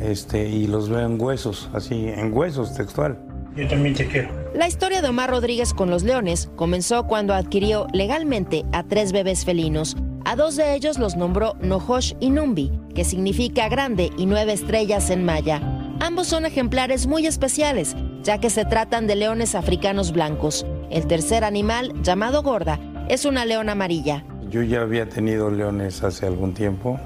Este, 0.00 0.48
y 0.48 0.68
los 0.68 0.88
veo 0.88 1.00
en 1.00 1.20
huesos, 1.20 1.68
así, 1.74 2.08
en 2.08 2.32
huesos 2.32 2.74
textual. 2.74 3.18
Yo 3.54 3.68
también 3.68 3.94
te 3.94 4.06
quiero. 4.08 4.30
La 4.54 4.66
historia 4.66 5.02
de 5.02 5.08
Omar 5.08 5.28
Rodríguez 5.28 5.74
con 5.74 5.90
los 5.90 6.02
leones 6.02 6.48
comenzó 6.56 7.06
cuando 7.06 7.34
adquirió 7.34 7.86
legalmente 7.92 8.64
a 8.72 8.84
tres 8.84 9.12
bebés 9.12 9.44
felinos. 9.44 9.96
A 10.24 10.34
dos 10.34 10.56
de 10.56 10.74
ellos 10.74 10.98
los 10.98 11.14
nombró 11.14 11.56
Nohosh 11.60 12.14
y 12.20 12.30
Numbi, 12.30 12.72
que 12.94 13.04
significa 13.04 13.68
grande 13.68 14.10
y 14.16 14.24
nueve 14.24 14.54
estrellas 14.54 15.10
en 15.10 15.26
maya. 15.26 15.60
Ambos 16.00 16.26
son 16.26 16.44
ejemplares 16.44 17.06
muy 17.06 17.26
especiales, 17.26 17.96
ya 18.26 18.38
que 18.38 18.50
se 18.50 18.64
tratan 18.64 19.06
de 19.06 19.14
leones 19.14 19.54
africanos 19.54 20.10
blancos. 20.10 20.66
El 20.90 21.06
tercer 21.06 21.44
animal, 21.44 21.92
llamado 22.02 22.42
gorda, 22.42 22.80
es 23.08 23.24
una 23.24 23.44
leona 23.44 23.72
amarilla. 23.72 24.24
Yo 24.50 24.62
ya 24.62 24.80
había 24.80 25.08
tenido 25.08 25.48
leones 25.48 26.02
hace 26.02 26.26
algún 26.26 26.52
tiempo 26.52 26.98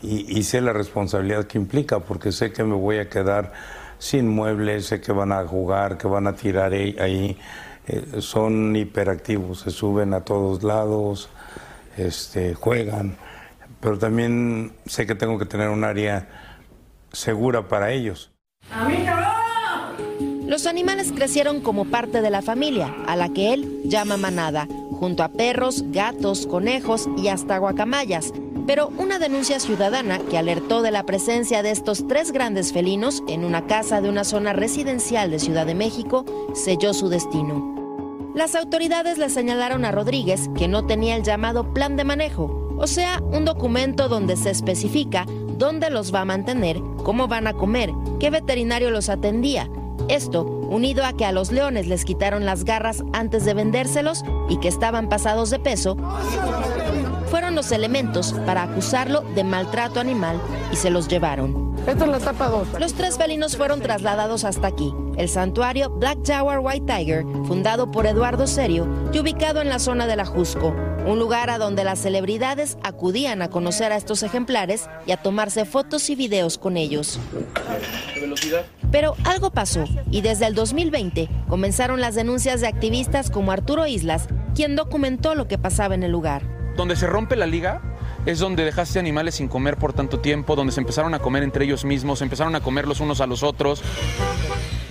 y, 0.00 0.42
sé 0.44 0.62
la 0.62 0.72
responsabilidad 0.72 1.44
que 1.44 1.58
implica, 1.58 2.00
porque 2.00 2.32
sé 2.32 2.50
que 2.50 2.64
me 2.64 2.74
voy 2.74 2.96
a 2.96 3.10
quedar 3.10 3.52
sin 3.98 4.26
muebles, 4.26 4.86
sé 4.86 5.02
que 5.02 5.12
van 5.12 5.32
a 5.32 5.46
jugar, 5.46 5.98
que 5.98 6.08
van 6.08 6.26
a 6.26 6.34
tirar 6.34 6.72
ahí. 6.72 7.36
Eh, 7.86 8.20
son 8.20 8.74
hiperactivos, 8.74 9.60
se 9.60 9.70
suben 9.70 10.14
a 10.14 10.22
todos 10.22 10.62
lados, 10.62 11.28
este, 11.98 12.54
juegan, 12.54 13.16
pero 13.80 13.98
también 13.98 14.72
sé 14.86 15.06
que 15.06 15.14
tengo 15.14 15.38
que 15.38 15.44
tener 15.44 15.68
un 15.68 15.84
área 15.84 16.26
segura 17.12 17.68
para 17.68 17.90
ellos. 17.90 18.32
Los 20.50 20.66
animales 20.66 21.12
crecieron 21.14 21.60
como 21.60 21.84
parte 21.84 22.22
de 22.22 22.28
la 22.28 22.42
familia, 22.42 22.92
a 23.06 23.14
la 23.14 23.28
que 23.28 23.52
él 23.52 23.82
llama 23.84 24.16
manada, 24.16 24.66
junto 24.90 25.22
a 25.22 25.28
perros, 25.28 25.84
gatos, 25.92 26.44
conejos 26.48 27.08
y 27.16 27.28
hasta 27.28 27.58
guacamayas. 27.58 28.32
Pero 28.66 28.88
una 28.98 29.20
denuncia 29.20 29.60
ciudadana 29.60 30.18
que 30.18 30.38
alertó 30.38 30.82
de 30.82 30.90
la 30.90 31.04
presencia 31.04 31.62
de 31.62 31.70
estos 31.70 32.08
tres 32.08 32.32
grandes 32.32 32.72
felinos 32.72 33.22
en 33.28 33.44
una 33.44 33.68
casa 33.68 34.00
de 34.00 34.08
una 34.08 34.24
zona 34.24 34.52
residencial 34.52 35.30
de 35.30 35.38
Ciudad 35.38 35.66
de 35.66 35.76
México 35.76 36.24
selló 36.52 36.94
su 36.94 37.08
destino. 37.08 38.32
Las 38.34 38.56
autoridades 38.56 39.18
le 39.18 39.30
señalaron 39.30 39.84
a 39.84 39.92
Rodríguez 39.92 40.50
que 40.56 40.66
no 40.66 40.84
tenía 40.84 41.14
el 41.14 41.22
llamado 41.22 41.72
plan 41.72 41.94
de 41.94 42.02
manejo, 42.02 42.74
o 42.76 42.88
sea, 42.88 43.22
un 43.22 43.44
documento 43.44 44.08
donde 44.08 44.34
se 44.34 44.50
especifica 44.50 45.26
dónde 45.58 45.90
los 45.90 46.12
va 46.12 46.22
a 46.22 46.24
mantener, 46.24 46.80
cómo 47.04 47.28
van 47.28 47.46
a 47.46 47.52
comer, 47.52 47.92
qué 48.18 48.30
veterinario 48.30 48.90
los 48.90 49.08
atendía. 49.08 49.70
Esto, 50.10 50.42
unido 50.42 51.04
a 51.04 51.12
que 51.12 51.24
a 51.24 51.30
los 51.30 51.52
leones 51.52 51.86
les 51.86 52.04
quitaron 52.04 52.44
las 52.44 52.64
garras 52.64 53.04
antes 53.12 53.44
de 53.44 53.54
vendérselos 53.54 54.24
y 54.48 54.58
que 54.58 54.66
estaban 54.66 55.08
pasados 55.08 55.50
de 55.50 55.60
peso, 55.60 55.96
fueron 57.26 57.54
los 57.54 57.70
elementos 57.70 58.34
para 58.44 58.64
acusarlo 58.64 59.20
de 59.20 59.44
maltrato 59.44 60.00
animal 60.00 60.40
y 60.72 60.76
se 60.76 60.90
los 60.90 61.06
llevaron. 61.06 61.76
Esta 61.86 62.04
es 62.04 62.10
la 62.10 62.16
etapa 62.16 62.48
2. 62.48 62.80
Los 62.80 62.94
tres 62.94 63.18
felinos 63.18 63.56
fueron 63.56 63.80
trasladados 63.80 64.44
hasta 64.44 64.66
aquí, 64.66 64.92
el 65.16 65.28
santuario 65.28 65.90
Black 65.90 66.18
Jaguar 66.26 66.58
White 66.58 66.92
Tiger, 66.92 67.24
fundado 67.46 67.92
por 67.92 68.06
Eduardo 68.06 68.48
Serio 68.48 68.88
y 69.12 69.20
ubicado 69.20 69.62
en 69.62 69.68
la 69.68 69.78
zona 69.78 70.08
de 70.08 70.16
la 70.16 70.26
Jusco, 70.26 70.74
un 71.06 71.18
lugar 71.18 71.50
a 71.50 71.58
donde 71.58 71.84
las 71.84 71.98
celebridades 71.98 72.76
acudían 72.82 73.42
a 73.42 73.48
conocer 73.48 73.92
a 73.92 73.96
estos 73.96 74.22
ejemplares 74.22 74.88
y 75.06 75.12
a 75.12 75.16
tomarse 75.16 75.64
fotos 75.64 76.10
y 76.10 76.14
videos 76.14 76.58
con 76.58 76.76
ellos. 76.76 77.18
Pero 78.90 79.14
algo 79.24 79.50
pasó 79.50 79.84
y 80.10 80.20
desde 80.20 80.46
el 80.46 80.54
2020 80.54 81.28
comenzaron 81.48 82.00
las 82.00 82.14
denuncias 82.14 82.60
de 82.60 82.68
activistas 82.68 83.30
como 83.30 83.52
Arturo 83.52 83.86
Islas, 83.86 84.28
quien 84.54 84.76
documentó 84.76 85.34
lo 85.34 85.48
que 85.48 85.58
pasaba 85.58 85.94
en 85.94 86.02
el 86.02 86.12
lugar. 86.12 86.42
Donde 86.76 86.96
se 86.96 87.06
rompe 87.06 87.36
la 87.36 87.46
liga 87.46 87.82
es 88.26 88.38
donde 88.38 88.64
dejaste 88.64 88.98
animales 88.98 89.36
sin 89.36 89.48
comer 89.48 89.76
por 89.76 89.92
tanto 89.92 90.20
tiempo, 90.20 90.56
donde 90.56 90.72
se 90.72 90.80
empezaron 90.80 91.14
a 91.14 91.20
comer 91.20 91.42
entre 91.42 91.64
ellos 91.64 91.84
mismos, 91.84 92.22
empezaron 92.22 92.54
a 92.54 92.60
comer 92.60 92.86
los 92.86 93.00
unos 93.00 93.20
a 93.20 93.26
los 93.26 93.42
otros. 93.42 93.82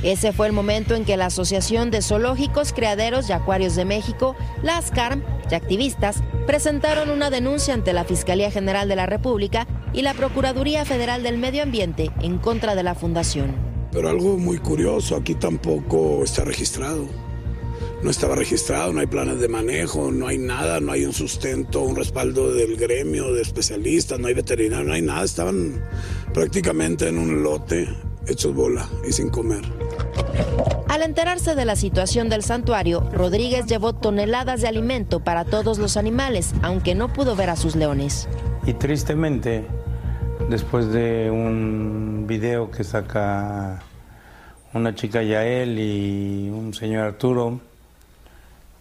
Ese 0.02 0.32
fue 0.32 0.48
el 0.48 0.54
momento 0.54 0.96
en 0.96 1.04
que 1.04 1.18
la 1.18 1.26
Asociación 1.26 1.92
de 1.92 2.02
Zoológicos, 2.02 2.72
Criaderos 2.72 3.30
y 3.30 3.34
Acuarios 3.34 3.76
de 3.76 3.84
México, 3.84 4.34
la 4.64 4.78
ASCARM 4.78 5.24
y 5.52 5.56
activistas 5.56 6.24
presentaron 6.48 7.10
una 7.10 7.30
denuncia 7.30 7.74
ante 7.74 7.92
la 7.92 8.06
Fiscalía 8.06 8.50
General 8.50 8.88
de 8.88 8.96
la 8.96 9.08
República 9.08 9.68
y 9.92 10.02
la 10.02 10.14
Procuraduría 10.14 10.86
Federal 10.86 11.22
del 11.22 11.38
Medio 11.38 11.64
Ambiente 11.64 12.12
en 12.22 12.38
contra 12.38 12.76
de 12.76 12.84
la 12.84 12.96
fundación. 12.96 13.54
Pero 13.92 14.08
algo 14.08 14.38
muy 14.38 14.58
curioso, 14.60 15.18
aquí 15.18 15.36
tampoco 15.36 16.24
está 16.24 16.46
registrado. 16.46 17.06
no 18.02 18.10
estaba 18.10 18.36
registrado, 18.36 18.94
no 18.94 19.02
hay 19.02 19.08
planes 19.08 19.42
de 19.42 19.50
manejo, 19.50 20.12
no 20.12 20.28
hay 20.28 20.38
nada, 20.38 20.80
no 20.80 20.94
hay 20.94 21.04
un 21.04 21.12
sustento, 21.12 21.82
un 21.82 21.98
respaldo 21.98 22.54
del 22.54 22.78
gremio 22.78 23.34
de 23.34 23.42
especialistas, 23.42 24.18
no 24.18 24.28
hay 24.28 24.34
veterinario, 24.34 24.86
no 24.86 24.94
hay 24.94 25.02
nada. 25.02 25.26
Estaban 25.26 25.84
prácticamente 26.34 27.10
en 27.10 27.18
un 27.18 27.44
lote 27.44 27.90
hechos 28.28 28.54
bola 28.54 28.88
y 29.08 29.12
sin 29.12 29.30
comer. 29.30 29.64
Al 30.88 31.04
enterarse 31.04 31.56
de 31.56 31.66
la 31.66 31.76
situación 31.76 32.30
del 32.30 32.44
santuario, 32.44 33.08
Rodríguez 33.12 33.66
llevó 33.68 33.94
toneladas 33.94 34.62
de 34.62 34.68
alimento 34.68 35.20
para 35.20 35.46
todos 35.46 35.78
los 35.78 35.98
animales, 35.98 36.54
aunque 36.62 36.96
no 36.96 37.14
pudo 37.14 37.36
ver 37.36 37.50
a 37.50 37.56
sus 37.56 37.76
leones. 37.76 38.28
Y 38.66 38.74
tristemente, 38.74 39.66
después 40.50 40.92
de 40.92 41.30
un 41.32 42.26
video 42.28 42.72
que 42.72 42.84
saca 42.84 43.82
una 44.74 44.94
chica 44.96 45.24
Yael 45.24 45.80
y 45.80 46.50
un 46.50 46.74
señor 46.74 47.06
Arturo, 47.06 47.60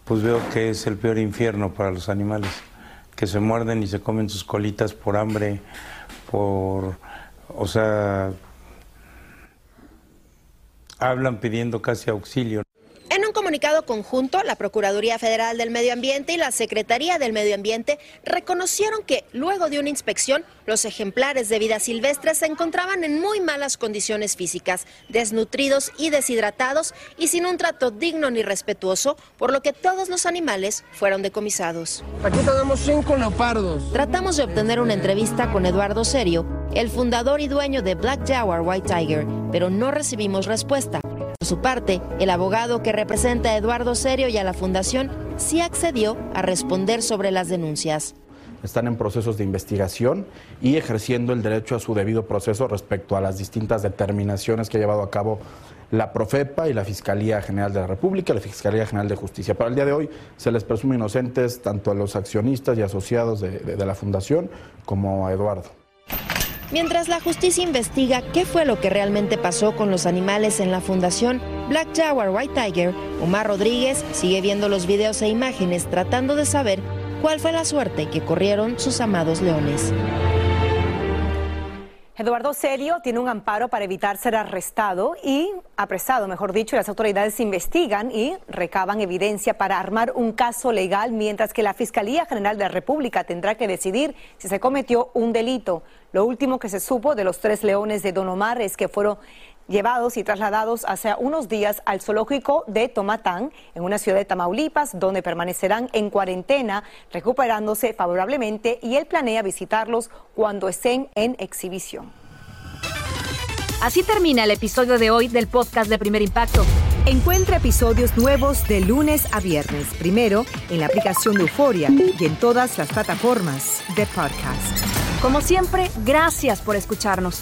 pues 0.05 0.23
veo 0.23 0.41
que 0.51 0.69
es 0.69 0.87
el 0.87 0.97
peor 0.97 1.19
infierno 1.19 1.73
para 1.73 1.91
los 1.91 2.09
animales, 2.09 2.49
que 3.15 3.27
se 3.27 3.39
muerden 3.39 3.83
y 3.83 3.87
se 3.87 3.99
comen 3.99 4.29
sus 4.29 4.43
colitas 4.43 4.93
por 4.93 5.17
hambre, 5.17 5.61
por, 6.31 6.95
o 7.55 7.67
sea, 7.67 8.31
hablan 10.99 11.39
pidiendo 11.39 11.81
casi 11.81 12.09
auxilio. 12.09 12.63
Comunicado 13.49 13.83
conjunto, 13.83 14.43
la 14.43 14.53
Procuraduría 14.53 15.17
Federal 15.17 15.57
del 15.57 15.71
Medio 15.71 15.91
Ambiente 15.91 16.33
y 16.33 16.37
la 16.37 16.51
Secretaría 16.51 17.17
del 17.17 17.33
Medio 17.33 17.55
Ambiente 17.55 17.97
reconocieron 18.23 19.01
que, 19.01 19.25
luego 19.33 19.69
de 19.69 19.79
una 19.79 19.89
inspección, 19.89 20.45
los 20.67 20.85
ejemplares 20.85 21.49
de 21.49 21.57
vida 21.57 21.79
silvestre 21.79 22.35
se 22.35 22.45
encontraban 22.45 23.03
en 23.03 23.19
muy 23.19 23.41
malas 23.41 23.77
condiciones 23.77 24.35
físicas, 24.35 24.85
desnutridos 25.07 25.91
y 25.97 26.11
deshidratados 26.11 26.93
y 27.17 27.29
sin 27.29 27.47
un 27.47 27.57
trato 27.57 27.89
digno 27.89 28.29
ni 28.29 28.43
respetuoso, 28.43 29.17
por 29.39 29.51
lo 29.51 29.63
que 29.63 29.73
todos 29.73 30.09
los 30.09 30.27
animales 30.27 30.83
fueron 30.91 31.23
decomisados. 31.23 32.03
Aquí 32.23 32.37
tenemos 32.45 32.81
cinco 32.81 33.17
leopardos. 33.17 33.91
Tratamos 33.91 34.37
de 34.37 34.43
obtener 34.43 34.79
una 34.79 34.93
entrevista 34.93 35.51
con 35.51 35.65
Eduardo 35.65 36.05
Serio, 36.05 36.45
el 36.75 36.87
fundador 36.91 37.41
y 37.41 37.47
dueño 37.47 37.81
de 37.81 37.95
Black 37.95 38.27
Jaguar 38.27 38.61
White 38.61 38.93
Tiger, 38.93 39.25
pero 39.51 39.71
no 39.71 39.89
recibimos 39.89 40.45
respuesta. 40.45 41.01
Su 41.49 41.61
parte, 41.61 41.99
el 42.19 42.29
abogado 42.29 42.83
que 42.83 42.91
representa 42.91 43.49
a 43.49 43.57
Eduardo 43.57 43.95
Serio 43.95 44.27
y 44.27 44.37
a 44.37 44.43
la 44.43 44.53
fundación 44.53 45.09
sí 45.37 45.61
accedió 45.61 46.15
a 46.35 46.43
responder 46.43 47.01
sobre 47.01 47.31
las 47.31 47.49
denuncias. 47.49 48.13
Están 48.61 48.85
en 48.85 48.97
procesos 48.97 49.35
de 49.39 49.45
investigación 49.45 50.27
y 50.61 50.75
ejerciendo 50.75 51.33
el 51.33 51.41
derecho 51.41 51.75
a 51.75 51.79
su 51.79 51.95
debido 51.95 52.27
proceso 52.27 52.67
respecto 52.67 53.17
a 53.17 53.21
las 53.21 53.39
distintas 53.39 53.81
determinaciones 53.81 54.69
que 54.69 54.77
ha 54.77 54.79
llevado 54.79 55.01
a 55.01 55.09
cabo 55.09 55.39
la 55.89 56.13
Profepa 56.13 56.69
y 56.69 56.73
la 56.73 56.85
Fiscalía 56.85 57.41
General 57.41 57.73
de 57.73 57.79
la 57.79 57.87
República, 57.87 58.31
la 58.35 58.41
Fiscalía 58.41 58.85
General 58.85 59.07
de 59.07 59.15
Justicia. 59.15 59.55
Para 59.55 59.71
el 59.71 59.75
día 59.75 59.85
de 59.85 59.93
hoy 59.93 60.09
se 60.37 60.51
les 60.51 60.63
presume 60.63 60.97
inocentes 60.97 61.63
tanto 61.63 61.89
a 61.89 61.95
los 61.95 62.15
accionistas 62.15 62.77
y 62.77 62.83
asociados 62.83 63.41
de, 63.41 63.57
de 63.57 63.85
la 63.87 63.95
Fundación 63.95 64.51
como 64.85 65.25
a 65.25 65.33
Eduardo. 65.33 65.71
Mientras 66.71 67.07
la 67.07 67.19
justicia 67.19 67.63
investiga 67.63 68.21
qué 68.21 68.45
fue 68.45 68.63
lo 68.63 68.79
que 68.79 68.91
realmente 68.91 69.39
pasó 69.39 69.75
con 69.75 69.89
los 69.89 70.05
animales 70.05 70.59
en 70.59 70.69
la 70.69 70.81
fundación 70.81 71.41
Black 71.67 71.87
Jaguar 71.95 72.29
White 72.29 72.53
Tiger, 72.53 72.93
Omar 73.23 73.47
Rodríguez 73.47 74.05
sigue 74.11 74.41
viendo 74.41 74.69
los 74.69 74.85
videos 74.85 75.21
e 75.23 75.29
imágenes 75.29 75.89
tratando 75.89 76.35
de 76.35 76.45
saber 76.45 76.79
cuál 77.23 77.39
fue 77.39 77.51
la 77.51 77.65
suerte 77.65 78.07
que 78.09 78.21
corrieron 78.21 78.79
sus 78.79 79.01
amados 79.01 79.41
leones. 79.41 79.91
Eduardo 82.19 82.53
Serio 82.53 82.97
tiene 83.01 83.19
un 83.19 83.29
amparo 83.29 83.69
para 83.69 83.85
evitar 83.85 84.17
ser 84.17 84.35
arrestado 84.35 85.15
y 85.23 85.53
apresado, 85.77 86.27
mejor 86.27 86.51
dicho, 86.51 86.75
y 86.75 86.77
las 86.77 86.89
autoridades 86.89 87.39
investigan 87.39 88.11
y 88.11 88.35
recaban 88.49 88.99
evidencia 88.99 89.57
para 89.57 89.79
armar 89.79 90.11
un 90.13 90.33
caso 90.33 90.73
legal, 90.73 91.13
mientras 91.13 91.53
que 91.53 91.63
la 91.63 91.73
Fiscalía 91.73 92.25
General 92.25 92.57
de 92.57 92.65
la 92.65 92.69
República 92.71 93.23
tendrá 93.23 93.55
que 93.55 93.69
decidir 93.69 94.15
si 94.37 94.49
se 94.49 94.59
cometió 94.59 95.11
un 95.13 95.31
delito. 95.31 95.81
Lo 96.11 96.25
último 96.25 96.59
que 96.59 96.67
se 96.67 96.81
supo 96.81 97.15
de 97.15 97.23
los 97.23 97.39
tres 97.39 97.63
leones 97.63 98.03
de 98.03 98.11
Don 98.11 98.27
Omar 98.27 98.61
es 98.61 98.75
que 98.75 98.89
fueron 98.89 99.17
llevados 99.69 100.17
y 100.17 100.23
trasladados 100.23 100.83
hace 100.85 101.13
unos 101.17 101.47
días 101.47 101.81
al 101.85 102.01
zoológico 102.01 102.65
de 102.67 102.89
Tomatán, 102.89 103.53
en 103.75 103.83
una 103.83 103.97
ciudad 103.97 104.17
de 104.17 104.25
Tamaulipas, 104.25 104.99
donde 104.99 105.23
permanecerán 105.23 105.89
en 105.93 106.09
cuarentena, 106.09 106.83
recuperándose 107.13 107.93
favorablemente, 107.93 108.79
y 108.81 108.95
él 108.97 109.05
planea 109.05 109.41
visitarlos 109.41 110.09
cuando 110.35 110.67
estén 110.67 111.09
en 111.15 111.37
exhibición. 111.39 112.11
Así 113.81 114.03
termina 114.03 114.43
el 114.43 114.51
episodio 114.51 114.99
de 114.99 115.09
hoy 115.09 115.29
del 115.29 115.47
podcast 115.47 115.89
de 115.89 115.97
Primer 115.97 116.21
Impacto. 116.21 116.65
Encuentra 117.05 117.57
episodios 117.57 118.17
nuevos 118.17 118.67
de 118.67 118.81
lunes 118.81 119.25
a 119.31 119.39
viernes, 119.39 119.87
primero 119.97 120.45
en 120.69 120.81
la 120.81 120.87
aplicación 120.87 121.35
de 121.35 121.43
Euforia 121.43 121.89
y 121.89 122.25
en 122.25 122.35
todas 122.35 122.77
las 122.77 122.89
plataformas 122.89 123.81
de 123.95 124.05
podcast. 124.07 125.21
Como 125.21 125.39
siempre, 125.39 125.89
gracias 126.03 126.61
por 126.61 126.75
escucharnos. 126.75 127.41